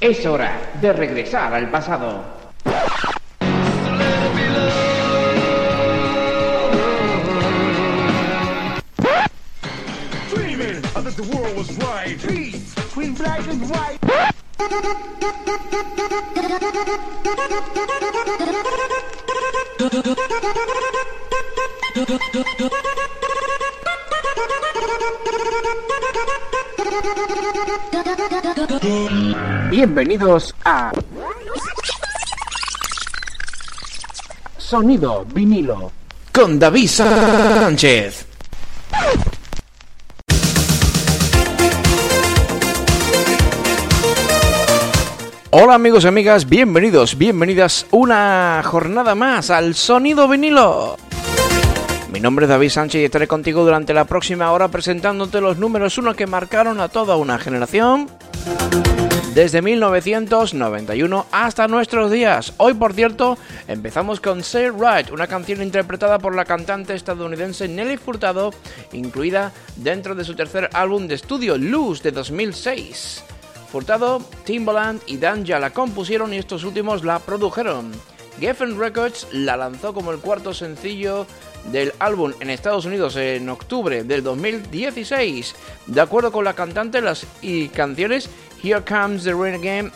Es 0.00 0.24
hora 0.24 0.72
de 0.80 0.94
regresar 0.94 1.52
al 1.52 1.70
pasado. 1.70 2.40
Bienvenidos 29.80 30.54
a 30.62 30.92
Sonido 34.58 35.24
vinilo 35.24 35.90
con 36.34 36.58
David 36.58 36.86
Sánchez. 36.86 38.26
Hola 45.48 45.76
amigos 45.76 46.04
y 46.04 46.08
amigas, 46.08 46.46
bienvenidos, 46.46 47.16
bienvenidas 47.16 47.86
una 47.90 48.60
jornada 48.62 49.14
más 49.14 49.48
al 49.48 49.74
Sonido 49.74 50.28
vinilo. 50.28 50.98
Mi 52.12 52.20
nombre 52.20 52.44
es 52.44 52.50
David 52.50 52.68
Sánchez 52.68 53.00
y 53.00 53.04
estaré 53.06 53.26
contigo 53.26 53.64
durante 53.64 53.94
la 53.94 54.04
próxima 54.04 54.52
hora 54.52 54.68
presentándote 54.68 55.40
los 55.40 55.56
números 55.56 55.96
uno 55.96 56.12
que 56.12 56.26
marcaron 56.26 56.82
a 56.82 56.88
toda 56.88 57.16
una 57.16 57.38
generación 57.38 58.10
desde 59.34 59.62
1991 59.62 61.26
hasta 61.30 61.68
nuestros 61.68 62.10
días. 62.10 62.52
Hoy, 62.56 62.74
por 62.74 62.94
cierto, 62.94 63.38
empezamos 63.68 64.20
con 64.20 64.42
Say 64.42 64.70
Right, 64.70 65.10
una 65.12 65.26
canción 65.26 65.62
interpretada 65.62 66.18
por 66.18 66.34
la 66.34 66.44
cantante 66.44 66.94
estadounidense 66.94 67.68
Nelly 67.68 67.96
Furtado, 67.96 68.52
incluida 68.92 69.52
dentro 69.76 70.14
de 70.14 70.24
su 70.24 70.34
tercer 70.34 70.68
álbum 70.72 71.06
de 71.06 71.14
estudio, 71.14 71.56
Luz, 71.56 72.02
de 72.02 72.10
2006. 72.10 73.22
Furtado, 73.70 74.20
Timbaland 74.44 75.00
y 75.06 75.16
Danja 75.18 75.60
la 75.60 75.70
compusieron 75.70 76.34
y 76.34 76.38
estos 76.38 76.64
últimos 76.64 77.04
la 77.04 77.20
produjeron. 77.20 77.92
Geffen 78.40 78.78
Records 78.78 79.28
la 79.32 79.56
lanzó 79.56 79.92
como 79.92 80.12
el 80.12 80.18
cuarto 80.18 80.54
sencillo 80.54 81.26
del 81.70 81.92
álbum 81.98 82.32
en 82.40 82.48
Estados 82.48 82.86
Unidos 82.86 83.16
en 83.16 83.48
octubre 83.48 84.02
del 84.02 84.22
2016. 84.22 85.54
De 85.86 86.00
acuerdo 86.00 86.32
con 86.32 86.44
la 86.44 86.54
cantante, 86.54 87.02
las 87.02 87.26
canciones 87.74 88.30
Here 88.62 88.82
Comes 88.82 89.24
the 89.24 89.34
Rain 89.34 89.54
Again 89.54 89.90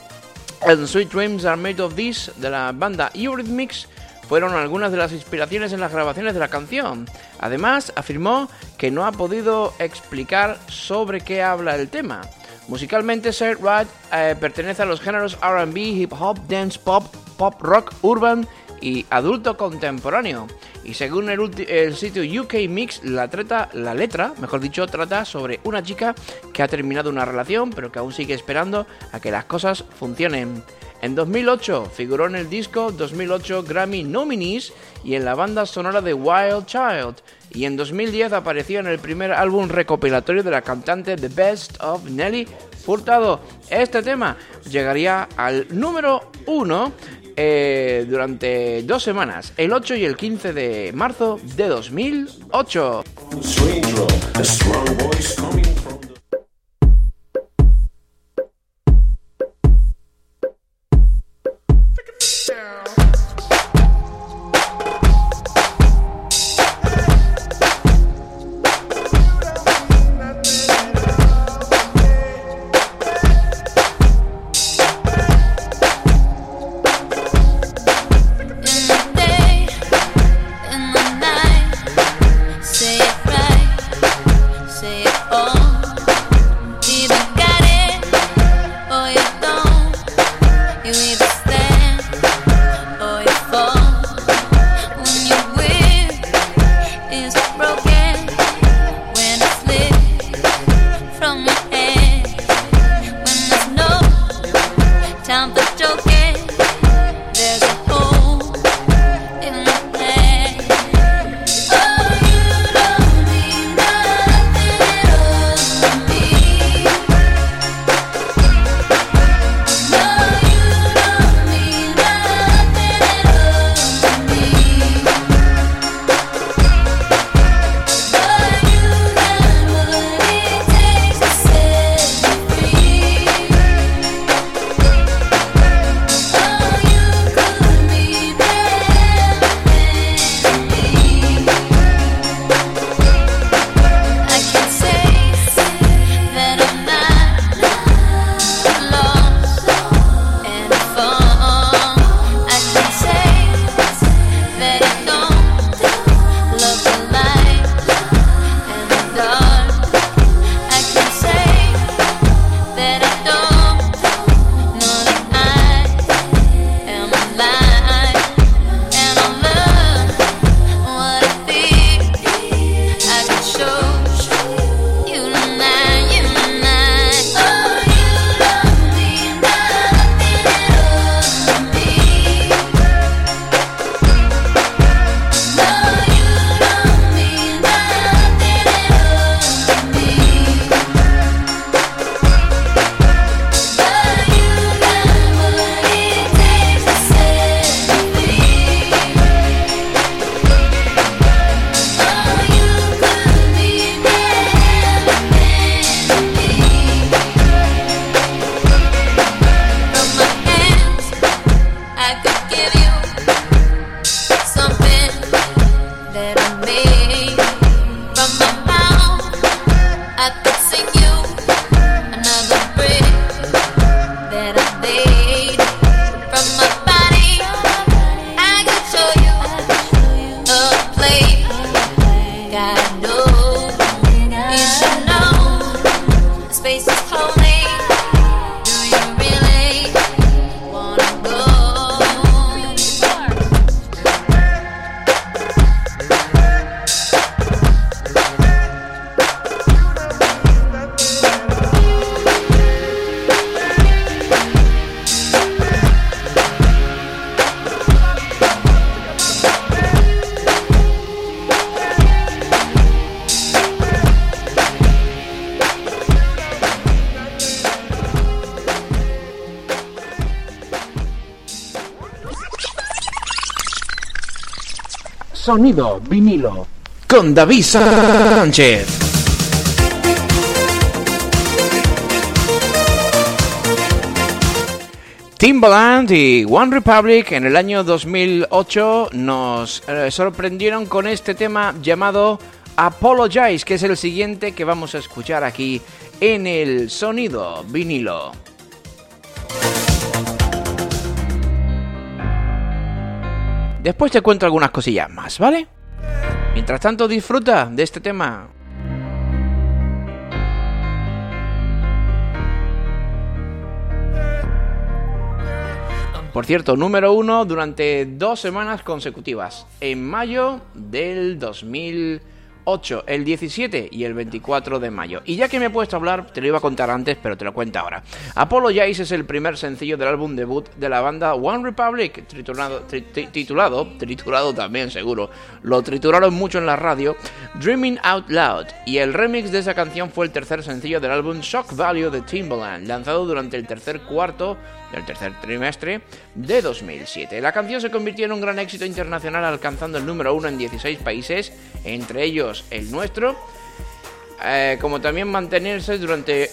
and 0.67 0.89
Sweet 0.89 1.11
Dreams 1.11 1.45
Are 1.45 1.57
Made 1.57 1.81
of 1.81 1.97
This 1.97 2.31
de 2.41 2.49
la 2.49 2.73
banda 2.73 3.11
Eurythmics 3.15 3.87
fueron 4.27 4.55
algunas 4.55 4.91
de 4.91 4.97
las 4.97 5.13
inspiraciones 5.13 5.73
en 5.75 5.81
las 5.81 5.93
grabaciones 5.93 6.33
de 6.33 6.41
la 6.41 6.49
canción. 6.49 7.07
Además, 7.41 7.93
afirmó 7.95 8.49
que 8.79 8.91
no 8.91 9.05
ha 9.05 9.13
podido 9.13 9.75
explicar 9.79 10.59
sobre 10.69 11.21
qué 11.21 11.43
habla 11.43 11.77
el 11.77 11.91
tema. 11.91 12.23
Musicalmente, 12.69 13.35
Sir 13.35 13.59
Right 13.61 13.89
eh, 14.13 14.35
pertenece 14.41 14.81
a 14.81 14.87
los 14.87 15.01
géneros 15.01 15.39
RB, 15.43 15.77
hip 15.77 16.13
hop, 16.19 16.39
dance 16.49 16.79
pop, 16.79 17.05
pop 17.37 17.61
rock, 17.61 17.93
urban 18.01 18.49
y 18.81 19.05
adulto 19.11 19.59
contemporáneo. 19.59 20.47
Y 20.85 20.95
según 20.95 21.31
el, 21.31 21.97
sitio 21.97 22.43
UK 22.43 22.69
Mix, 22.69 23.03
la, 23.05 23.29
la 23.73 23.95
letra, 23.95 24.35
mejor 24.39 24.61
dicho, 24.61 24.87
trata 24.87 25.25
sobre 25.25 25.61
una 25.65 25.83
chica 25.83 26.15
que 26.53 26.63
ha 26.63 26.69
terminado 26.69 27.11
una 27.11 27.25
relación 27.25 27.71
pero 27.71 27.91
que 27.91 27.99
aún 27.99 28.13
sigue 28.13 28.35
esperando 28.35 28.87
a 29.13 29.21
que 29.21 29.31
las 29.31 29.47
cosas 29.47 29.85
funcionen. 29.99 30.63
En 31.05 31.15
2008 31.15 31.91
figuró 31.95 32.27
en 32.27 32.35
el 32.35 32.49
disco 32.49 32.91
2008 32.91 33.65
Grammy 33.65 34.05
Nominees 34.05 34.73
y 35.05 35.15
en 35.15 35.27
la 35.27 35.35
banda 35.35 35.67
sonora 35.67 36.01
de 36.01 36.15
Wild 36.15 36.65
Child. 36.65 37.17
Y 37.51 37.67
en 37.67 37.77
2010 37.77 38.33
apareció 38.33 38.81
en 38.81 38.87
el 38.87 38.99
primer 38.99 39.33
álbum 39.33 39.69
recopilatorio 39.69 40.43
de 40.43 40.51
la 40.51 40.63
cantante 40.63 41.17
The 41.17 41.29
Best 41.29 41.83
of 41.83 42.05
Nelly 42.05 42.49
Furtado. 42.85 43.41
Este 43.69 44.03
tema 44.03 44.37
llegaría 44.71 45.29
al 45.37 45.67
número 45.71 46.31
1 46.47 46.93
eh, 47.37 48.07
durante 48.09 48.83
dos 48.83 49.03
semanas, 49.03 49.53
el 49.57 49.73
8 49.73 49.97
y 49.97 50.05
el 50.05 50.17
15 50.17 50.53
de 50.53 50.93
marzo 50.95 51.41
de 51.57 51.69
2008. 51.69 53.05
Sonido 275.45 276.01
vinilo. 276.01 276.67
Con 277.07 277.35
David 277.35 277.63
Sánchez. 277.63 278.87
Timbaland 285.37 286.11
y 286.13 286.47
One 286.49 286.75
Republic 286.75 287.33
en 287.33 287.45
el 287.45 287.57
año 287.57 287.85
2008 287.85 289.11
nos 289.13 289.87
eh, 289.87 290.11
sorprendieron 290.11 290.87
con 290.87 291.07
este 291.07 291.35
tema 291.35 291.75
llamado 291.83 292.39
Apologize, 292.77 293.67
que 293.67 293.75
es 293.75 293.83
el 293.83 293.99
siguiente 293.99 294.53
que 294.53 294.65
vamos 294.65 294.95
a 294.95 294.99
escuchar 294.99 295.45
aquí 295.45 295.83
en 296.23 296.47
el 296.47 296.89
sonido 296.89 297.67
vinilo. 297.69 298.33
Después 303.85 304.11
te 304.11 304.23
cuento 304.23 304.47
algunas 304.47 304.71
cosillas 304.71 305.11
más, 305.11 305.39
¿vale? 305.39 305.67
Mientras 306.55 306.81
tanto, 306.81 307.07
disfruta 307.07 307.67
de 307.71 307.83
este 307.83 308.01
tema. 308.01 308.49
Por 316.33 316.47
cierto, 316.47 316.79
número 316.79 317.13
uno 317.13 317.45
durante 317.45 318.07
dos 318.07 318.41
semanas 318.41 318.83
consecutivas, 318.83 319.67
en 319.83 320.03
mayo 320.03 320.63
del 320.73 321.39
2000. 321.39 322.23
8, 322.65 323.05
el 323.07 323.25
17 323.25 323.89
y 323.91 324.05
el 324.05 324.15
24 324.15 324.81
de 324.81 324.91
mayo. 324.91 325.23
Y 325.25 325.37
ya 325.37 325.49
que 325.49 325.59
me 325.59 325.67
he 325.67 325.71
puesto 325.71 325.97
a 325.97 325.99
hablar, 325.99 326.33
te 326.33 326.41
lo 326.41 326.49
iba 326.49 326.59
a 326.59 326.61
contar 326.61 326.91
antes, 326.91 327.17
pero 327.23 327.37
te 327.37 327.45
lo 327.45 327.53
cuento 327.53 327.79
ahora. 327.79 328.03
Apollo 328.35 328.69
Jace 328.69 329.03
es 329.03 329.13
el 329.13 329.25
primer 329.25 329.57
sencillo 329.57 329.97
del 329.97 330.09
álbum 330.09 330.35
debut 330.37 330.69
de 330.77 330.89
la 330.89 331.01
banda 331.01 331.35
One 331.35 331.65
Republic, 331.65 332.27
titulado, 332.27 332.83
titulado, 333.33 333.87
triturado 333.99 334.55
también 334.55 334.91
seguro, 334.91 335.31
lo 335.63 335.83
trituraron 335.83 336.35
mucho 336.35 336.59
en 336.59 336.67
la 336.67 336.77
radio, 336.77 337.17
Dreaming 337.55 337.99
Out 338.03 338.31
Loud. 338.31 338.67
Y 338.87 338.99
el 338.99 339.13
remix 339.13 339.51
de 339.53 339.59
esa 339.59 339.75
canción 339.75 340.11
fue 340.11 340.27
el 340.27 340.33
tercer 340.33 340.63
sencillo 340.63 341.01
del 341.01 341.11
álbum 341.11 341.41
Shock 341.41 341.75
Value 341.77 342.11
de 342.11 342.23
Timbaland, 342.23 342.87
lanzado 342.87 343.27
durante 343.27 343.57
el 343.57 343.67
tercer 343.67 344.01
cuarto 344.03 344.57
del 344.93 345.05
tercer 345.05 345.33
trimestre 345.41 346.03
de 346.35 346.63
2007. 346.63 347.41
La 347.41 347.53
canción 347.53 347.81
se 347.81 347.91
convirtió 347.91 348.27
en 348.27 348.33
un 348.33 348.41
gran 348.41 348.59
éxito 348.59 348.85
internacional 348.85 349.45
alcanzando 349.45 349.99
el 349.99 350.07
número 350.07 350.35
uno 350.35 350.49
en 350.49 350.59
16 350.59 350.99
países, 350.99 351.53
entre 351.85 352.25
ellos 352.25 352.65
el 352.71 352.91
nuestro, 352.91 353.37
eh, 354.45 354.79
como 354.81 355.01
también 355.01 355.29
mantenerse 355.29 355.99
durante 355.99 356.51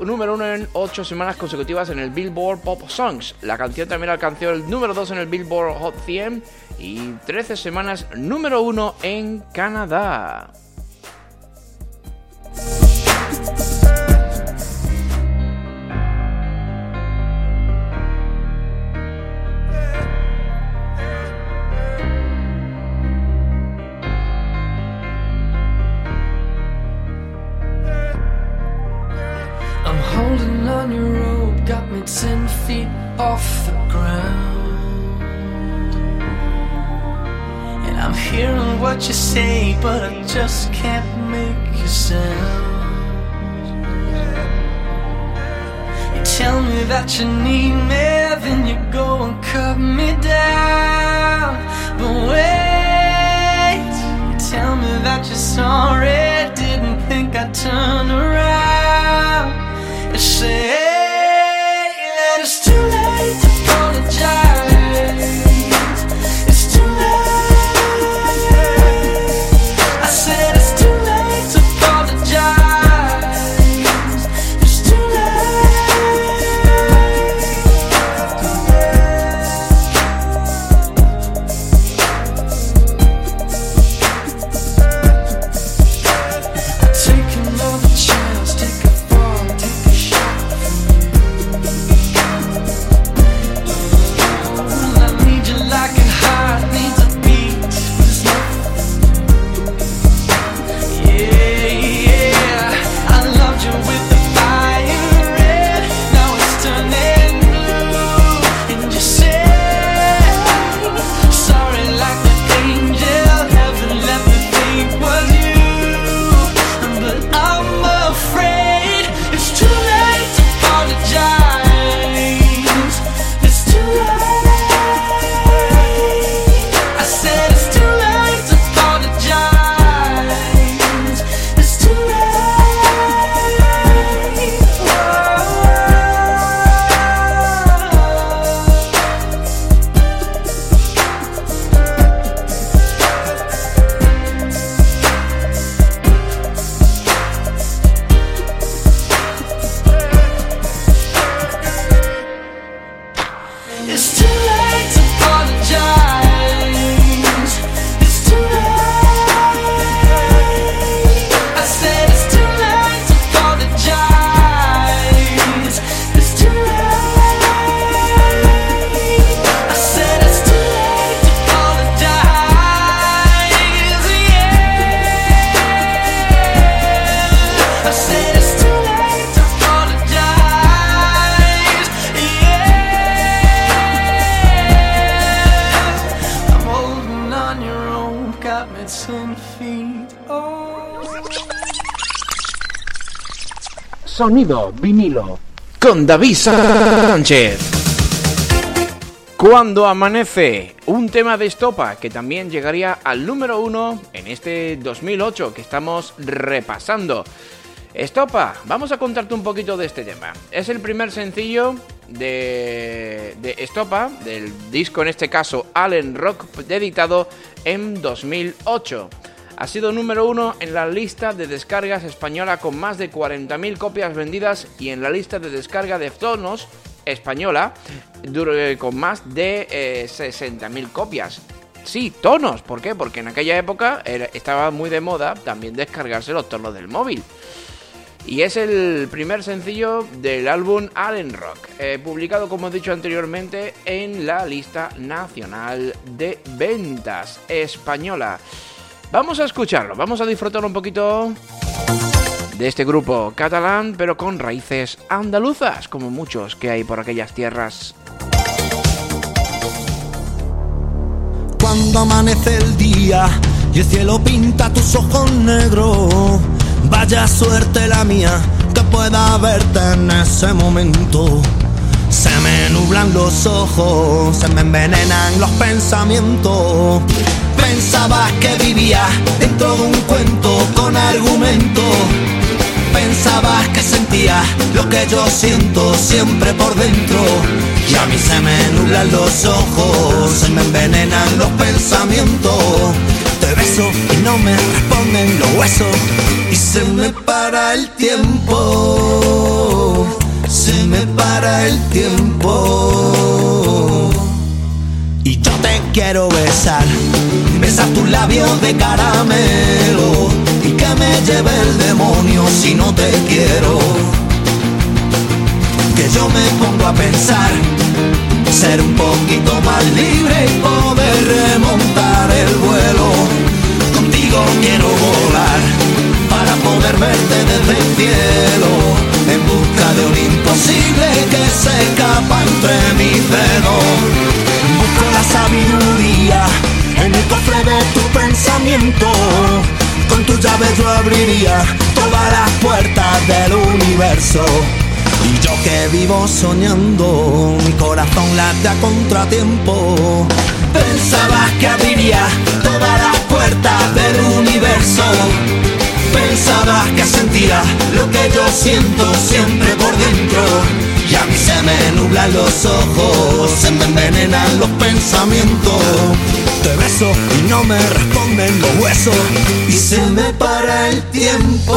número 0.00 0.34
uno 0.34 0.46
en 0.46 0.68
8 0.72 1.04
semanas 1.04 1.36
consecutivas 1.36 1.90
en 1.90 1.98
el 1.98 2.10
Billboard 2.10 2.60
Pop 2.60 2.88
Songs. 2.88 3.34
La 3.42 3.58
canción 3.58 3.88
también 3.88 4.10
alcanzó 4.10 4.50
el 4.50 4.68
número 4.68 4.94
2 4.94 5.10
en 5.10 5.18
el 5.18 5.26
Billboard 5.26 5.78
Hot 5.78 5.94
100 6.06 6.42
y 6.78 7.12
13 7.26 7.56
semanas 7.56 8.06
número 8.16 8.62
uno 8.62 8.94
en 9.02 9.40
Canadá. 9.52 10.52
But 39.82 40.02
I 40.02 40.22
just 40.24 40.72
can't 40.72 41.30
make 41.30 41.56
a 41.82 41.88
sound. 41.88 42.70
You 46.14 46.22
tell 46.22 46.62
me 46.62 46.84
that 46.84 47.18
you 47.18 47.26
need 47.26 47.74
me, 47.88 48.06
then 48.44 48.66
you 48.66 48.76
go 48.92 49.22
and 49.24 49.42
cut 49.42 49.78
me 49.78 50.08
down. 50.20 51.56
But 51.98 52.14
wait, 52.28 53.92
you 54.28 54.38
tell 54.50 54.76
me 54.76 54.92
that 55.06 55.26
you're 55.26 55.46
sorry, 55.56 56.52
didn't 56.54 57.00
think 57.08 57.34
I'd 57.34 57.54
turn 57.54 58.10
around. 58.10 59.48
You 60.12 60.18
say, 60.18 60.89
Sonido 194.20 194.70
vinilo. 194.78 195.38
Con 195.80 196.06
David 196.06 196.34
Sánchez. 196.34 197.58
Cuando 199.34 199.86
amanece, 199.86 200.76
un 200.84 201.08
tema 201.08 201.38
de 201.38 201.46
estopa 201.46 201.96
que 201.96 202.10
también 202.10 202.50
llegaría 202.50 202.98
al 203.02 203.24
número 203.24 203.58
uno 203.62 203.98
en 204.12 204.26
este 204.26 204.76
2008 204.76 205.54
que 205.54 205.62
estamos 205.62 206.12
repasando. 206.18 207.24
Estopa, 207.94 208.56
vamos 208.66 208.92
a 208.92 208.98
contarte 208.98 209.32
un 209.32 209.42
poquito 209.42 209.78
de 209.78 209.86
este 209.86 210.04
tema. 210.04 210.34
Es 210.50 210.68
el 210.68 210.80
primer 210.80 211.10
sencillo 211.10 211.76
de, 212.06 213.36
de 213.40 213.54
Estopa, 213.56 214.10
del 214.22 214.52
disco 214.70 215.00
en 215.00 215.08
este 215.08 215.30
caso 215.30 215.68
Allen 215.72 216.14
Rock, 216.14 216.44
editado 216.68 217.26
en 217.64 218.02
2008. 218.02 219.08
Ha 219.60 219.66
sido 219.66 219.92
número 219.92 220.26
uno 220.26 220.54
en 220.58 220.72
la 220.72 220.86
lista 220.86 221.34
de 221.34 221.46
descargas 221.46 222.02
española 222.04 222.56
con 222.56 222.78
más 222.78 222.96
de 222.96 223.10
40.000 223.10 223.76
copias 223.76 224.14
vendidas 224.16 224.66
y 224.78 224.88
en 224.88 225.02
la 225.02 225.10
lista 225.10 225.38
de 225.38 225.50
descarga 225.50 225.98
de 225.98 226.10
tonos 226.10 226.66
española 227.04 227.74
con 228.78 228.96
más 228.96 229.34
de 229.34 230.06
60.000 230.08 230.78
eh, 230.78 230.86
copias. 230.90 231.42
Sí, 231.84 232.10
tonos. 232.22 232.62
¿Por 232.62 232.80
qué? 232.80 232.94
Porque 232.94 233.20
en 233.20 233.28
aquella 233.28 233.58
época 233.58 234.02
estaba 234.32 234.70
muy 234.70 234.88
de 234.88 235.02
moda 235.02 235.34
también 235.34 235.76
descargarse 235.76 236.32
los 236.32 236.48
tonos 236.48 236.72
del 236.72 236.88
móvil. 236.88 237.22
Y 238.24 238.40
es 238.40 238.56
el 238.56 239.08
primer 239.10 239.42
sencillo 239.42 240.06
del 240.22 240.48
álbum 240.48 240.88
Allen 240.94 241.34
Rock, 241.34 241.68
eh, 241.78 241.98
publicado 242.02 242.48
como 242.48 242.68
he 242.68 242.70
dicho 242.70 242.92
anteriormente 242.92 243.74
en 243.84 244.24
la 244.24 244.46
lista 244.46 244.88
nacional 244.96 245.94
de 246.16 246.38
ventas 246.56 247.40
española. 247.48 248.40
Vamos 249.12 249.40
a 249.40 249.44
escucharlo, 249.44 249.96
vamos 249.96 250.20
a 250.20 250.26
disfrutar 250.26 250.64
un 250.64 250.72
poquito 250.72 251.32
de 252.56 252.68
este 252.68 252.84
grupo 252.84 253.32
catalán, 253.34 253.96
pero 253.98 254.16
con 254.16 254.38
raíces 254.38 254.98
andaluzas, 255.08 255.88
como 255.88 256.10
muchos 256.10 256.54
que 256.54 256.70
hay 256.70 256.84
por 256.84 257.00
aquellas 257.00 257.32
tierras. 257.32 257.96
Cuando 261.60 261.98
amanece 261.98 262.58
el 262.58 262.76
día 262.76 263.28
y 263.74 263.80
el 263.80 263.84
cielo 263.84 264.22
pinta 264.22 264.72
tus 264.72 264.94
ojos 264.94 265.32
negros, 265.32 266.40
vaya 266.88 267.26
suerte 267.26 267.88
la 267.88 268.04
mía 268.04 268.40
que 268.72 268.82
pueda 268.82 269.36
verte 269.38 269.92
en 269.94 270.08
ese 270.08 270.54
momento. 270.54 271.42
Se 272.10 272.30
me 272.40 272.70
nublan 272.70 273.12
los 273.14 273.46
ojos, 273.46 274.36
se 274.36 274.48
me 274.48 274.60
envenenan 274.60 275.40
los 275.40 275.50
pensamientos 275.52 277.02
Pensabas 277.70 278.32
que 278.40 278.54
vivía 278.64 279.06
dentro 279.38 279.74
de 279.76 279.82
un 279.82 280.00
cuento 280.02 280.58
con 280.74 280.96
argumento. 280.96 281.82
Pensabas 282.92 283.68
que 283.68 283.80
sentía 283.80 284.42
lo 284.74 284.88
que 284.88 285.06
yo 285.08 285.24
siento 285.28 285.94
siempre 285.94 286.52
por 286.54 286.74
dentro. 286.74 287.24
Y 287.88 287.94
a 287.94 288.06
mí 288.06 288.18
se 288.18 288.40
me 288.40 288.56
nublan 288.74 289.10
los 289.12 289.44
ojos, 289.44 290.32
se 290.32 290.48
me 290.50 290.62
envenenan 290.62 291.38
los 291.38 291.48
pensamientos. 291.50 292.94
Te 293.40 293.54
beso 293.54 293.88
y 294.12 294.16
no 294.24 294.36
me 294.38 294.56
responden 294.56 295.38
los 295.38 295.52
huesos. 295.54 295.96
Y 296.50 296.56
se 296.56 296.84
me 296.84 297.10
para 297.10 297.74
el 297.74 297.88
tiempo. 297.90 299.59
Me 300.90 301.06
para 301.16 301.66
el 301.66 301.78
tiempo. 301.90 302.50
Y 305.24 305.40
yo 305.40 305.52
te 305.62 305.80
quiero 305.92 306.28
besar 306.28 306.84
Besar 307.60 307.88
tus 307.90 308.08
labios 308.08 308.60
de 308.62 308.74
caramelo 308.76 310.28
y 310.64 310.72
que 310.72 310.88
me 310.96 311.20
lleve 311.26 311.50
el 311.60 311.78
demonio 311.78 312.44
si 312.48 312.74
no 312.74 312.92
te 312.94 313.10
quiero. 313.28 313.78
Que 315.94 316.08
yo 316.14 316.28
me 316.28 316.48
pongo 316.58 316.86
a 316.86 316.94
pensar 316.94 317.50
ser 318.50 318.80
un 318.80 318.94
poquito 318.94 319.60
más 319.62 319.84
libre 319.92 320.46
y 320.46 320.58
poder 320.60 321.29
Y 344.20 345.40
yo 345.40 345.50
que 345.64 345.88
vivo 345.96 346.28
soñando, 346.28 347.56
mi 347.64 347.72
corazón 347.72 348.36
late 348.36 348.68
a 348.68 348.74
contratiempo. 348.74 350.26
Pensabas 350.74 351.50
que 351.58 351.66
abriría 351.66 352.28
todas 352.62 353.00
las 353.00 353.18
puertas 353.20 353.94
del 353.94 354.20
universo. 354.40 355.04
Pensabas 356.12 356.86
que 356.88 357.04
sentía 357.06 357.62
lo 357.94 358.10
que 358.10 358.30
yo 358.34 358.46
siento 358.52 359.10
siempre 359.14 359.74
por 359.76 359.96
dentro. 359.96 360.42
Y 361.10 361.14
a 361.14 361.24
mí 361.24 361.34
se 361.34 361.62
me 361.62 361.92
nublan 361.96 362.30
los 362.34 362.66
ojos, 362.66 363.50
se 363.58 363.70
me 363.70 363.86
envenenan 363.86 364.60
los 364.60 364.68
pensamientos. 364.72 365.82
Te 366.62 366.76
beso 366.76 367.10
y 367.38 367.48
no 367.48 367.64
me 367.64 367.78
responden 367.78 368.60
los 368.60 368.70
huesos. 368.80 369.16
Y 369.66 369.72
se 369.72 370.02
me 370.10 370.30
para 370.34 370.90
el 370.90 371.02
tiempo. 371.04 371.74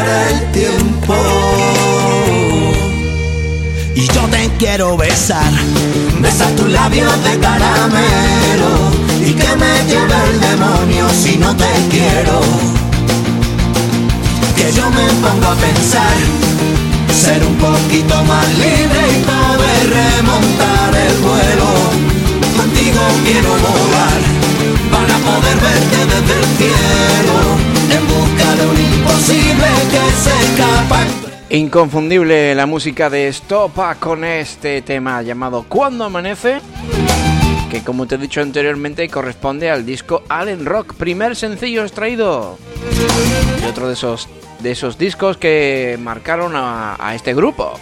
El 0.00 0.52
tiempo. 0.52 1.14
Y 3.94 4.06
yo 4.06 4.22
te 4.30 4.50
quiero 4.58 4.96
besar. 4.96 5.52
Besar 6.20 6.50
tus 6.52 6.70
labios 6.70 7.12
de 7.24 7.38
caramelo. 7.38 8.72
Y 9.20 9.34
que 9.34 9.56
me 9.56 9.72
lleve 9.86 10.16
el 10.30 10.40
demonio 10.40 11.08
si 11.10 11.36
no 11.36 11.54
te 11.56 11.70
quiero. 11.90 12.40
Que 14.56 14.72
yo 14.72 14.88
me 14.90 15.06
pongo 15.22 15.48
a 15.48 15.54
pensar. 15.56 16.16
Ser 17.12 17.44
un 17.44 17.56
poquito 17.56 18.24
más 18.24 18.48
libre 18.54 19.00
y 19.14 19.22
poder 19.24 19.90
remontar 19.90 20.96
el 21.06 21.16
vuelo 21.18 22.12
contigo 22.56 23.00
quiero 23.24 23.50
volar 23.50 24.20
para 24.90 25.14
poder 25.18 25.56
verte 25.60 25.98
desde 26.06 26.34
el 26.40 26.46
cielo 26.58 27.51
Inconfundible 31.50 32.54
la 32.54 32.66
música 32.66 33.10
de 33.10 33.30
Stopa 33.32 33.94
con 33.96 34.24
este 34.24 34.80
tema 34.82 35.20
llamado 35.22 35.66
Cuando 35.68 36.04
amanece, 36.04 36.60
que 37.70 37.82
como 37.84 38.06
te 38.06 38.14
he 38.14 38.18
dicho 38.18 38.40
anteriormente 38.40 39.08
corresponde 39.08 39.70
al 39.70 39.84
disco 39.84 40.22
Allen 40.28 40.64
Rock, 40.64 40.94
primer 40.94 41.36
sencillo 41.36 41.82
extraído. 41.82 42.58
Y 43.62 43.66
otro 43.66 43.86
de 43.86 43.94
esos, 43.94 44.28
de 44.60 44.70
esos 44.70 44.96
discos 44.96 45.36
que 45.36 45.98
marcaron 46.00 46.56
a, 46.56 46.96
a 46.98 47.14
este 47.14 47.34
grupo 47.34 47.78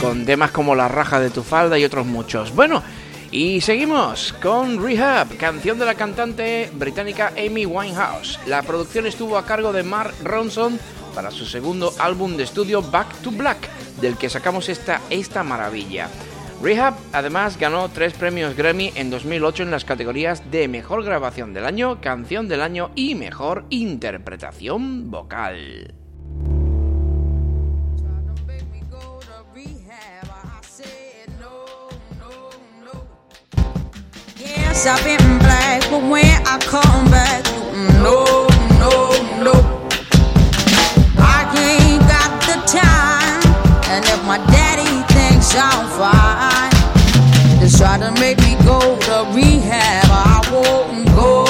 con 0.00 0.24
temas 0.24 0.50
como 0.50 0.74
La 0.74 0.88
raja 0.88 1.20
de 1.20 1.30
tu 1.30 1.42
falda 1.42 1.78
y 1.78 1.84
otros 1.84 2.06
muchos. 2.06 2.54
Bueno, 2.54 2.82
y 3.32 3.60
seguimos 3.60 4.32
con 4.42 4.82
Rehab, 4.82 5.36
canción 5.36 5.78
de 5.78 5.84
la 5.84 5.94
cantante 5.94 6.70
británica 6.74 7.32
Amy 7.38 7.64
Winehouse. 7.64 8.40
La 8.46 8.62
producción 8.62 9.06
estuvo 9.06 9.38
a 9.38 9.46
cargo 9.46 9.72
de 9.72 9.84
Mark 9.84 10.14
Ronson 10.24 10.80
para 11.14 11.30
su 11.30 11.46
segundo 11.46 11.92
álbum 11.98 12.36
de 12.36 12.42
estudio 12.42 12.82
Back 12.82 13.22
to 13.22 13.30
Black, 13.30 13.68
del 14.00 14.16
que 14.16 14.28
sacamos 14.28 14.68
esta, 14.68 15.00
esta 15.10 15.44
maravilla. 15.44 16.08
Rehab 16.60 16.94
además 17.12 17.56
ganó 17.56 17.88
tres 17.88 18.14
premios 18.14 18.56
Grammy 18.56 18.92
en 18.96 19.10
2008 19.10 19.62
en 19.62 19.70
las 19.70 19.84
categorías 19.84 20.50
de 20.50 20.66
Mejor 20.68 21.04
Grabación 21.04 21.54
del 21.54 21.66
Año, 21.66 22.00
Canción 22.00 22.48
del 22.48 22.60
Año 22.62 22.90
y 22.96 23.14
Mejor 23.14 23.64
Interpretación 23.70 25.10
Vocal. 25.10 25.99
Yes, 34.72 34.86
I've 34.86 35.02
been 35.02 35.38
black, 35.40 35.82
but 35.90 36.00
when 36.08 36.46
I 36.46 36.56
come 36.60 37.10
back, 37.10 37.44
no, 38.06 38.46
no, 38.78 39.10
no. 39.42 39.54
I 41.18 41.42
ain't 41.58 42.00
got 42.06 42.30
the 42.46 42.56
time, 42.70 43.42
and 43.90 44.04
if 44.04 44.24
my 44.24 44.38
daddy 44.46 45.02
thinks 45.12 45.56
I'm 45.56 45.88
fine, 45.98 46.70
just 47.58 47.78
try 47.78 47.98
to 47.98 48.12
make 48.20 48.38
me 48.38 48.54
go 48.64 48.78
to 48.78 49.26
rehab. 49.34 50.06
I 50.08 50.40
won't 50.52 51.06
go. 51.16 51.49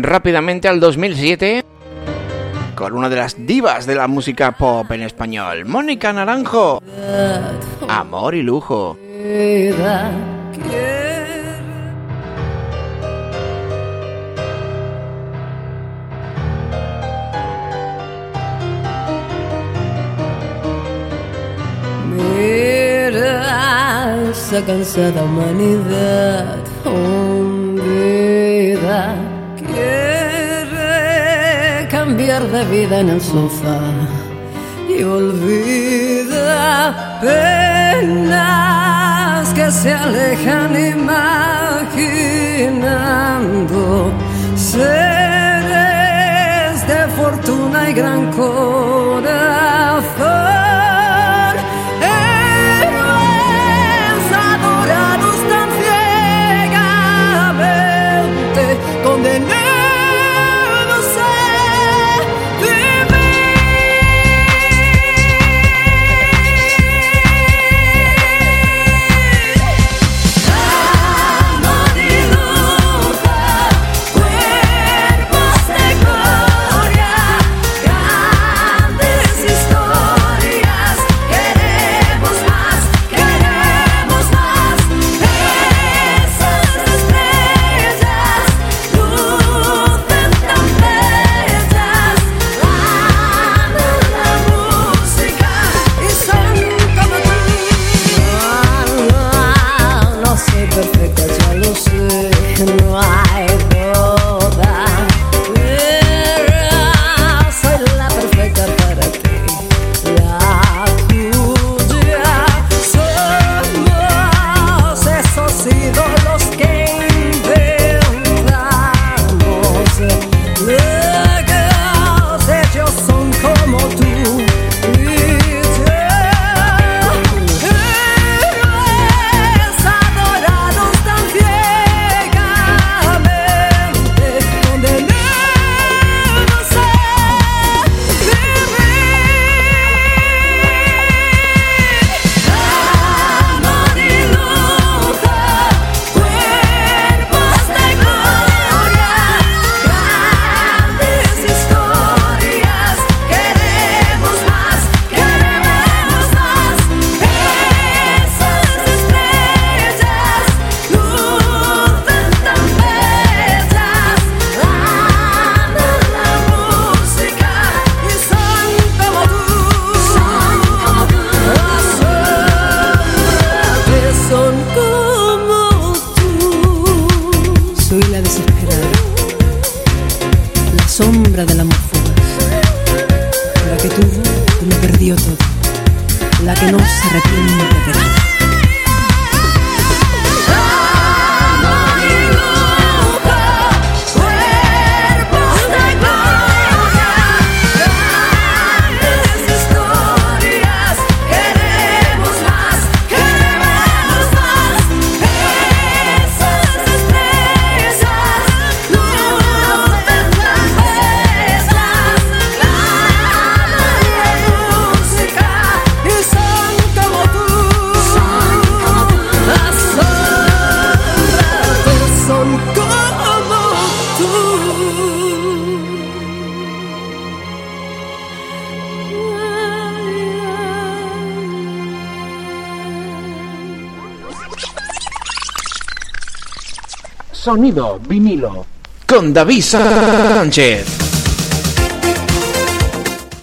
Rápidamente 0.00 0.68
al 0.68 0.80
2007 0.80 1.62
con 2.74 2.94
una 2.94 3.10
de 3.10 3.16
las 3.16 3.46
divas 3.46 3.84
de 3.84 3.94
la 3.94 4.08
música 4.08 4.52
pop 4.52 4.90
en 4.90 5.02
español, 5.02 5.66
Mónica 5.66 6.14
Naranjo. 6.14 6.82
Amor 7.86 8.34
y 8.34 8.42
lujo. 8.42 8.96
Cansada 24.66 25.24
humanidad 25.24 26.62
quiere 32.24 32.38
cambiar 32.38 32.44
de 32.50 32.64
vida 32.70 33.00
en 33.00 33.08
el 33.10 33.20
sofá 33.20 33.80
y 34.88 35.02
olvida 35.02 36.40
penas 37.20 38.28
que 39.54 39.70
se 39.70 39.92
alejan 39.92 40.74
imaginando 40.98 42.12
seres 44.56 45.66
de 46.86 47.08
fortuna 47.16 47.90
y 47.90 47.92
gran 47.92 48.32
corazón. 48.32 49.44
Sonido 237.54 238.00
vinilo. 238.08 238.66
con 239.06 239.32
David 239.32 239.62
Sánchez. 239.62 240.86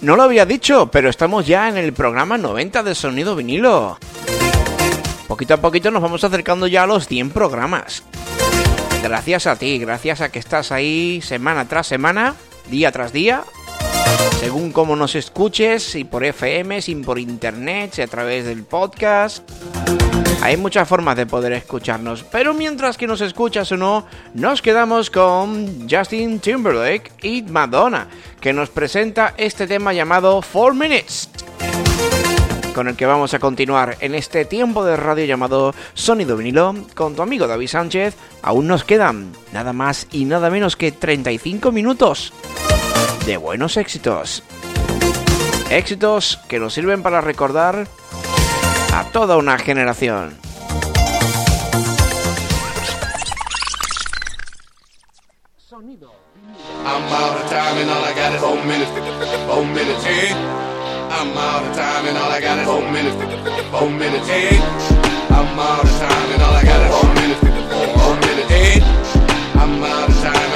No 0.02 0.16
lo 0.16 0.24
había 0.24 0.44
dicho, 0.44 0.90
pero 0.90 1.08
estamos 1.08 1.46
ya 1.46 1.70
en 1.70 1.78
el 1.78 1.94
programa 1.94 2.36
90 2.36 2.82
de 2.82 2.94
Sonido 2.94 3.34
Vinilo. 3.34 3.96
Poquito 5.26 5.54
a 5.54 5.56
poquito 5.56 5.90
nos 5.90 6.02
vamos 6.02 6.22
acercando 6.24 6.66
ya 6.66 6.82
a 6.82 6.86
los 6.86 7.08
100 7.08 7.30
programas. 7.30 8.02
Gracias 9.02 9.46
a 9.46 9.56
ti, 9.56 9.78
gracias 9.78 10.20
a 10.20 10.30
que 10.30 10.40
estás 10.40 10.72
ahí 10.72 11.22
semana 11.22 11.66
tras 11.66 11.86
semana, 11.86 12.34
día 12.70 12.92
tras 12.92 13.14
día, 13.14 13.44
según 14.40 14.72
cómo 14.72 14.94
nos 14.94 15.14
escuches, 15.14 15.82
si 15.82 16.04
por 16.04 16.22
FM, 16.22 16.82
si 16.82 16.96
por 16.96 17.18
internet, 17.18 17.92
si 17.94 18.02
a 18.02 18.08
través 18.08 18.44
del 18.44 18.64
podcast. 18.64 19.42
Hay 20.42 20.56
muchas 20.56 20.88
formas 20.88 21.16
de 21.16 21.24
poder 21.24 21.52
escucharnos, 21.52 22.24
pero 22.24 22.52
mientras 22.52 22.96
que 22.96 23.06
nos 23.06 23.20
escuchas 23.20 23.70
o 23.70 23.76
no, 23.76 24.06
nos 24.34 24.60
quedamos 24.60 25.08
con 25.08 25.88
Justin 25.88 26.40
Timberlake 26.40 27.12
y 27.22 27.42
Madonna, 27.42 28.08
que 28.40 28.52
nos 28.52 28.68
presenta 28.68 29.34
este 29.36 29.68
tema 29.68 29.92
llamado 29.92 30.42
4 30.52 30.74
Minutes, 30.74 31.30
con 32.74 32.88
el 32.88 32.96
que 32.96 33.06
vamos 33.06 33.34
a 33.34 33.38
continuar 33.38 33.96
en 34.00 34.16
este 34.16 34.44
tiempo 34.44 34.84
de 34.84 34.96
radio 34.96 35.24
llamado 35.24 35.74
Sonido 35.94 36.36
Vinilo 36.36 36.74
con 36.94 37.14
tu 37.14 37.22
amigo 37.22 37.46
David 37.46 37.68
Sánchez. 37.68 38.16
Aún 38.42 38.66
nos 38.66 38.82
quedan 38.82 39.32
nada 39.52 39.72
más 39.72 40.08
y 40.10 40.24
nada 40.24 40.50
menos 40.50 40.74
que 40.74 40.90
35 40.90 41.70
minutos 41.70 42.32
de 43.26 43.36
buenos 43.36 43.76
éxitos. 43.76 44.42
Éxitos 45.70 46.40
que 46.48 46.58
nos 46.58 46.74
sirven 46.74 47.02
para 47.02 47.20
recordar 47.20 47.86
a 48.92 49.04
toda 49.04 49.36
una 49.36 49.58
generación. 49.58 50.36
Sonido. 55.56 56.12
I'm 56.84 57.02
out 57.04 57.40
of 57.40 57.48
time 57.48 57.78
and 57.78 57.90
all 57.90 58.04
I 58.04 58.12
got 58.14 58.34
is 58.34 58.40
four 58.40 58.62
minutes. 58.64 58.90
Four 59.48 59.64
minutes, 59.64 60.04
eh? 60.04 60.34
I'm 61.10 61.36
out 61.36 61.64
of 61.64 61.74
time 61.74 62.06
and 62.06 62.18
all 62.18 62.30
I 62.30 62.40
got 62.40 62.58
is 62.58 62.66
four 62.66 62.82
minutes. 62.90 63.16
Four 63.70 63.90
minutes, 63.90 64.28
eh? 64.28 64.60
I'm 65.30 65.58
out 65.58 65.84
of 65.84 65.90
time 65.90 66.32
and 66.32 66.42
all 66.42 66.52
I 66.52 66.62
got 66.62 66.82
is 66.82 66.90
four 66.92 67.14
minutes. 67.14 67.40
Four 67.96 68.14
minutes, 68.20 68.50
eh? 68.50 68.80
I'm 69.58 69.82
out 69.82 70.10
of 70.10 70.20
time. 70.20 70.51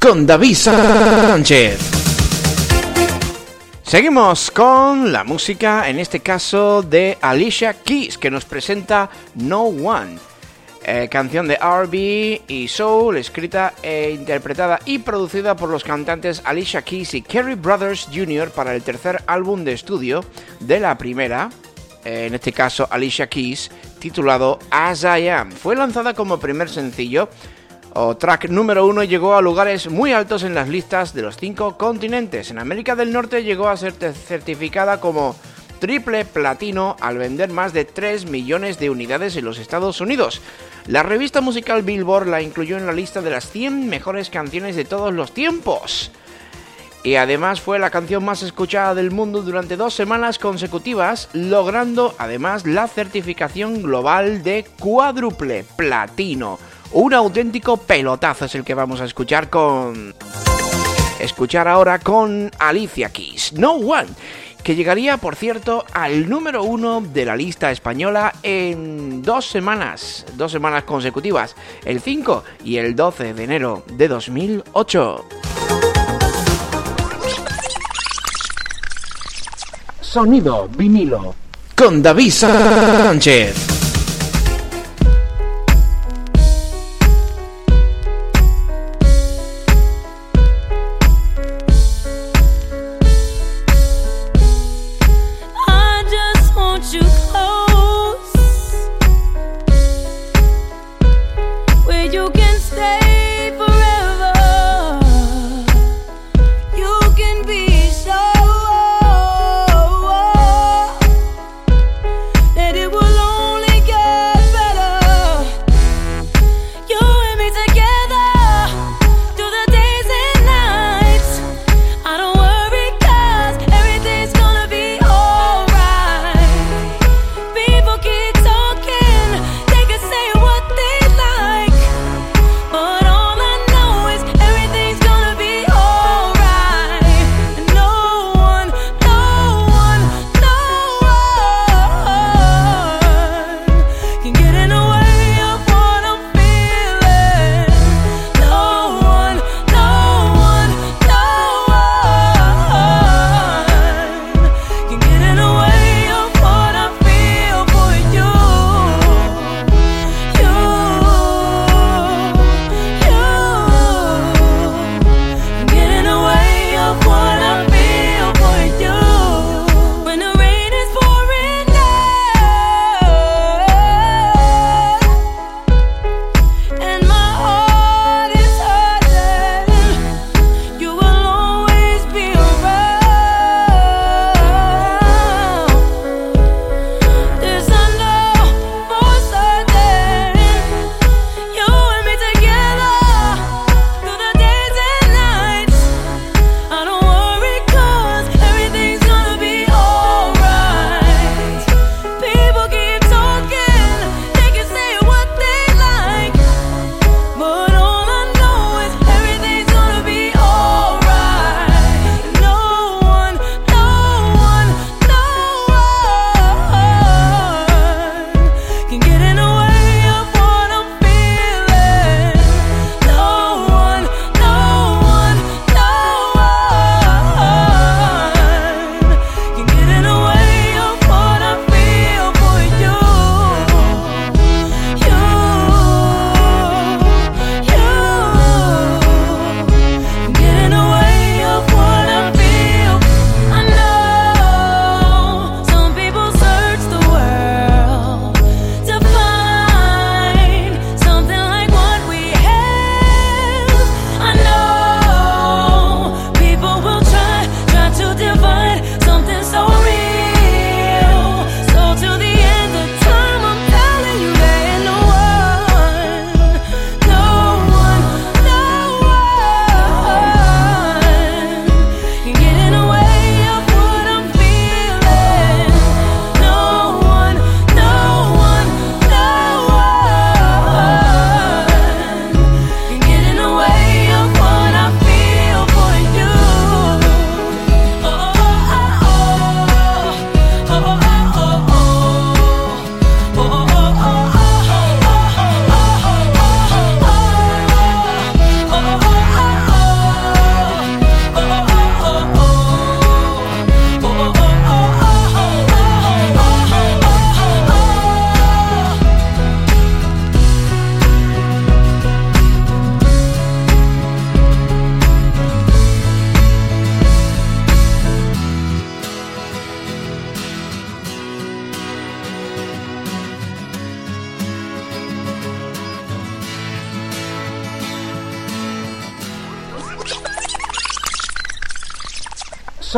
Con 0.00 0.26
David 0.26 0.54
Sánchez. 0.54 1.78
Seguimos 3.82 4.50
con 4.50 5.12
la 5.12 5.22
música, 5.24 5.88
en 5.88 5.98
este 5.98 6.20
caso 6.20 6.82
de 6.82 7.18
Alicia 7.20 7.74
Keys, 7.74 8.16
que 8.16 8.30
nos 8.30 8.46
presenta 8.46 9.10
No 9.34 9.64
One, 9.64 10.18
eh, 10.82 11.08
canción 11.10 11.46
de 11.46 11.56
RB 11.56 12.42
y 12.48 12.68
soul, 12.68 13.18
escrita 13.18 13.74
e 13.82 14.12
interpretada 14.12 14.80
y 14.86 15.00
producida 15.00 15.56
por 15.56 15.68
los 15.68 15.84
cantantes 15.84 16.40
Alicia 16.44 16.80
Keys 16.80 17.12
y 17.12 17.22
Kerry 17.22 17.54
Brothers 17.54 18.08
Jr. 18.10 18.50
para 18.50 18.74
el 18.74 18.82
tercer 18.82 19.22
álbum 19.26 19.62
de 19.64 19.74
estudio 19.74 20.24
de 20.60 20.80
la 20.80 20.96
primera, 20.96 21.50
eh, 22.04 22.26
en 22.28 22.34
este 22.34 22.52
caso 22.52 22.88
Alicia 22.90 23.26
Keys, 23.26 23.70
titulado 23.98 24.58
As 24.70 25.02
I 25.02 25.28
Am. 25.28 25.52
Fue 25.52 25.76
lanzada 25.76 26.14
como 26.14 26.40
primer 26.40 26.70
sencillo 26.70 27.28
o 27.94 28.16
track 28.16 28.48
número 28.48 28.86
uno 28.86 29.04
llegó 29.04 29.34
a 29.34 29.42
lugares 29.42 29.88
muy 29.88 30.12
altos 30.12 30.42
en 30.42 30.54
las 30.54 30.68
listas 30.68 31.14
de 31.14 31.22
los 31.22 31.36
cinco 31.36 31.76
continentes. 31.76 32.50
En 32.50 32.58
América 32.58 32.96
del 32.96 33.12
Norte 33.12 33.44
llegó 33.44 33.68
a 33.68 33.76
ser 33.76 33.92
certificada 33.92 35.00
como 35.00 35.36
triple 35.78 36.24
platino 36.24 36.96
al 37.00 37.18
vender 37.18 37.50
más 37.50 37.72
de 37.72 37.84
3 37.84 38.26
millones 38.30 38.78
de 38.78 38.90
unidades 38.90 39.36
en 39.36 39.44
los 39.44 39.58
Estados 39.58 40.00
Unidos. 40.00 40.40
La 40.86 41.02
revista 41.02 41.40
musical 41.40 41.82
Billboard 41.82 42.28
la 42.28 42.42
incluyó 42.42 42.76
en 42.76 42.86
la 42.86 42.92
lista 42.92 43.20
de 43.22 43.30
las 43.30 43.50
100 43.50 43.88
mejores 43.88 44.30
canciones 44.30 44.76
de 44.76 44.84
todos 44.84 45.12
los 45.12 45.32
tiempos. 45.32 46.10
Y 47.04 47.14
además 47.14 47.60
fue 47.60 47.78
la 47.78 47.90
canción 47.90 48.24
más 48.24 48.42
escuchada 48.42 48.94
del 48.94 49.12
mundo 49.12 49.42
durante 49.42 49.76
dos 49.76 49.94
semanas 49.94 50.38
consecutivas, 50.38 51.28
logrando 51.32 52.14
además 52.18 52.66
la 52.66 52.88
certificación 52.88 53.82
global 53.82 54.42
de 54.42 54.66
cuádruple 54.78 55.64
platino. 55.76 56.58
Un 56.92 57.12
auténtico 57.12 57.76
pelotazo 57.76 58.46
es 58.46 58.54
el 58.54 58.64
que 58.64 58.74
vamos 58.74 59.00
a 59.00 59.04
escuchar 59.04 59.50
con... 59.50 60.14
Escuchar 61.20 61.68
ahora 61.68 61.98
con 61.98 62.50
Alicia 62.58 63.10
Keys, 63.10 63.52
No 63.54 63.72
One, 63.72 64.08
que 64.62 64.76
llegaría, 64.76 65.16
por 65.16 65.34
cierto, 65.34 65.84
al 65.92 66.28
número 66.28 66.62
uno 66.62 67.00
de 67.00 67.24
la 67.24 67.36
lista 67.36 67.70
española 67.72 68.32
en 68.42 69.22
dos 69.22 69.46
semanas, 69.46 70.24
dos 70.36 70.52
semanas 70.52 70.84
consecutivas, 70.84 71.56
el 71.84 72.00
5 72.00 72.44
y 72.64 72.76
el 72.76 72.94
12 72.94 73.34
de 73.34 73.44
enero 73.44 73.82
de 73.92 74.08
2008. 74.08 75.24
Sonido 80.00 80.68
vinilo. 80.68 81.34
Con 81.74 82.00
David 82.00 82.30
Sánchez. 82.30 83.77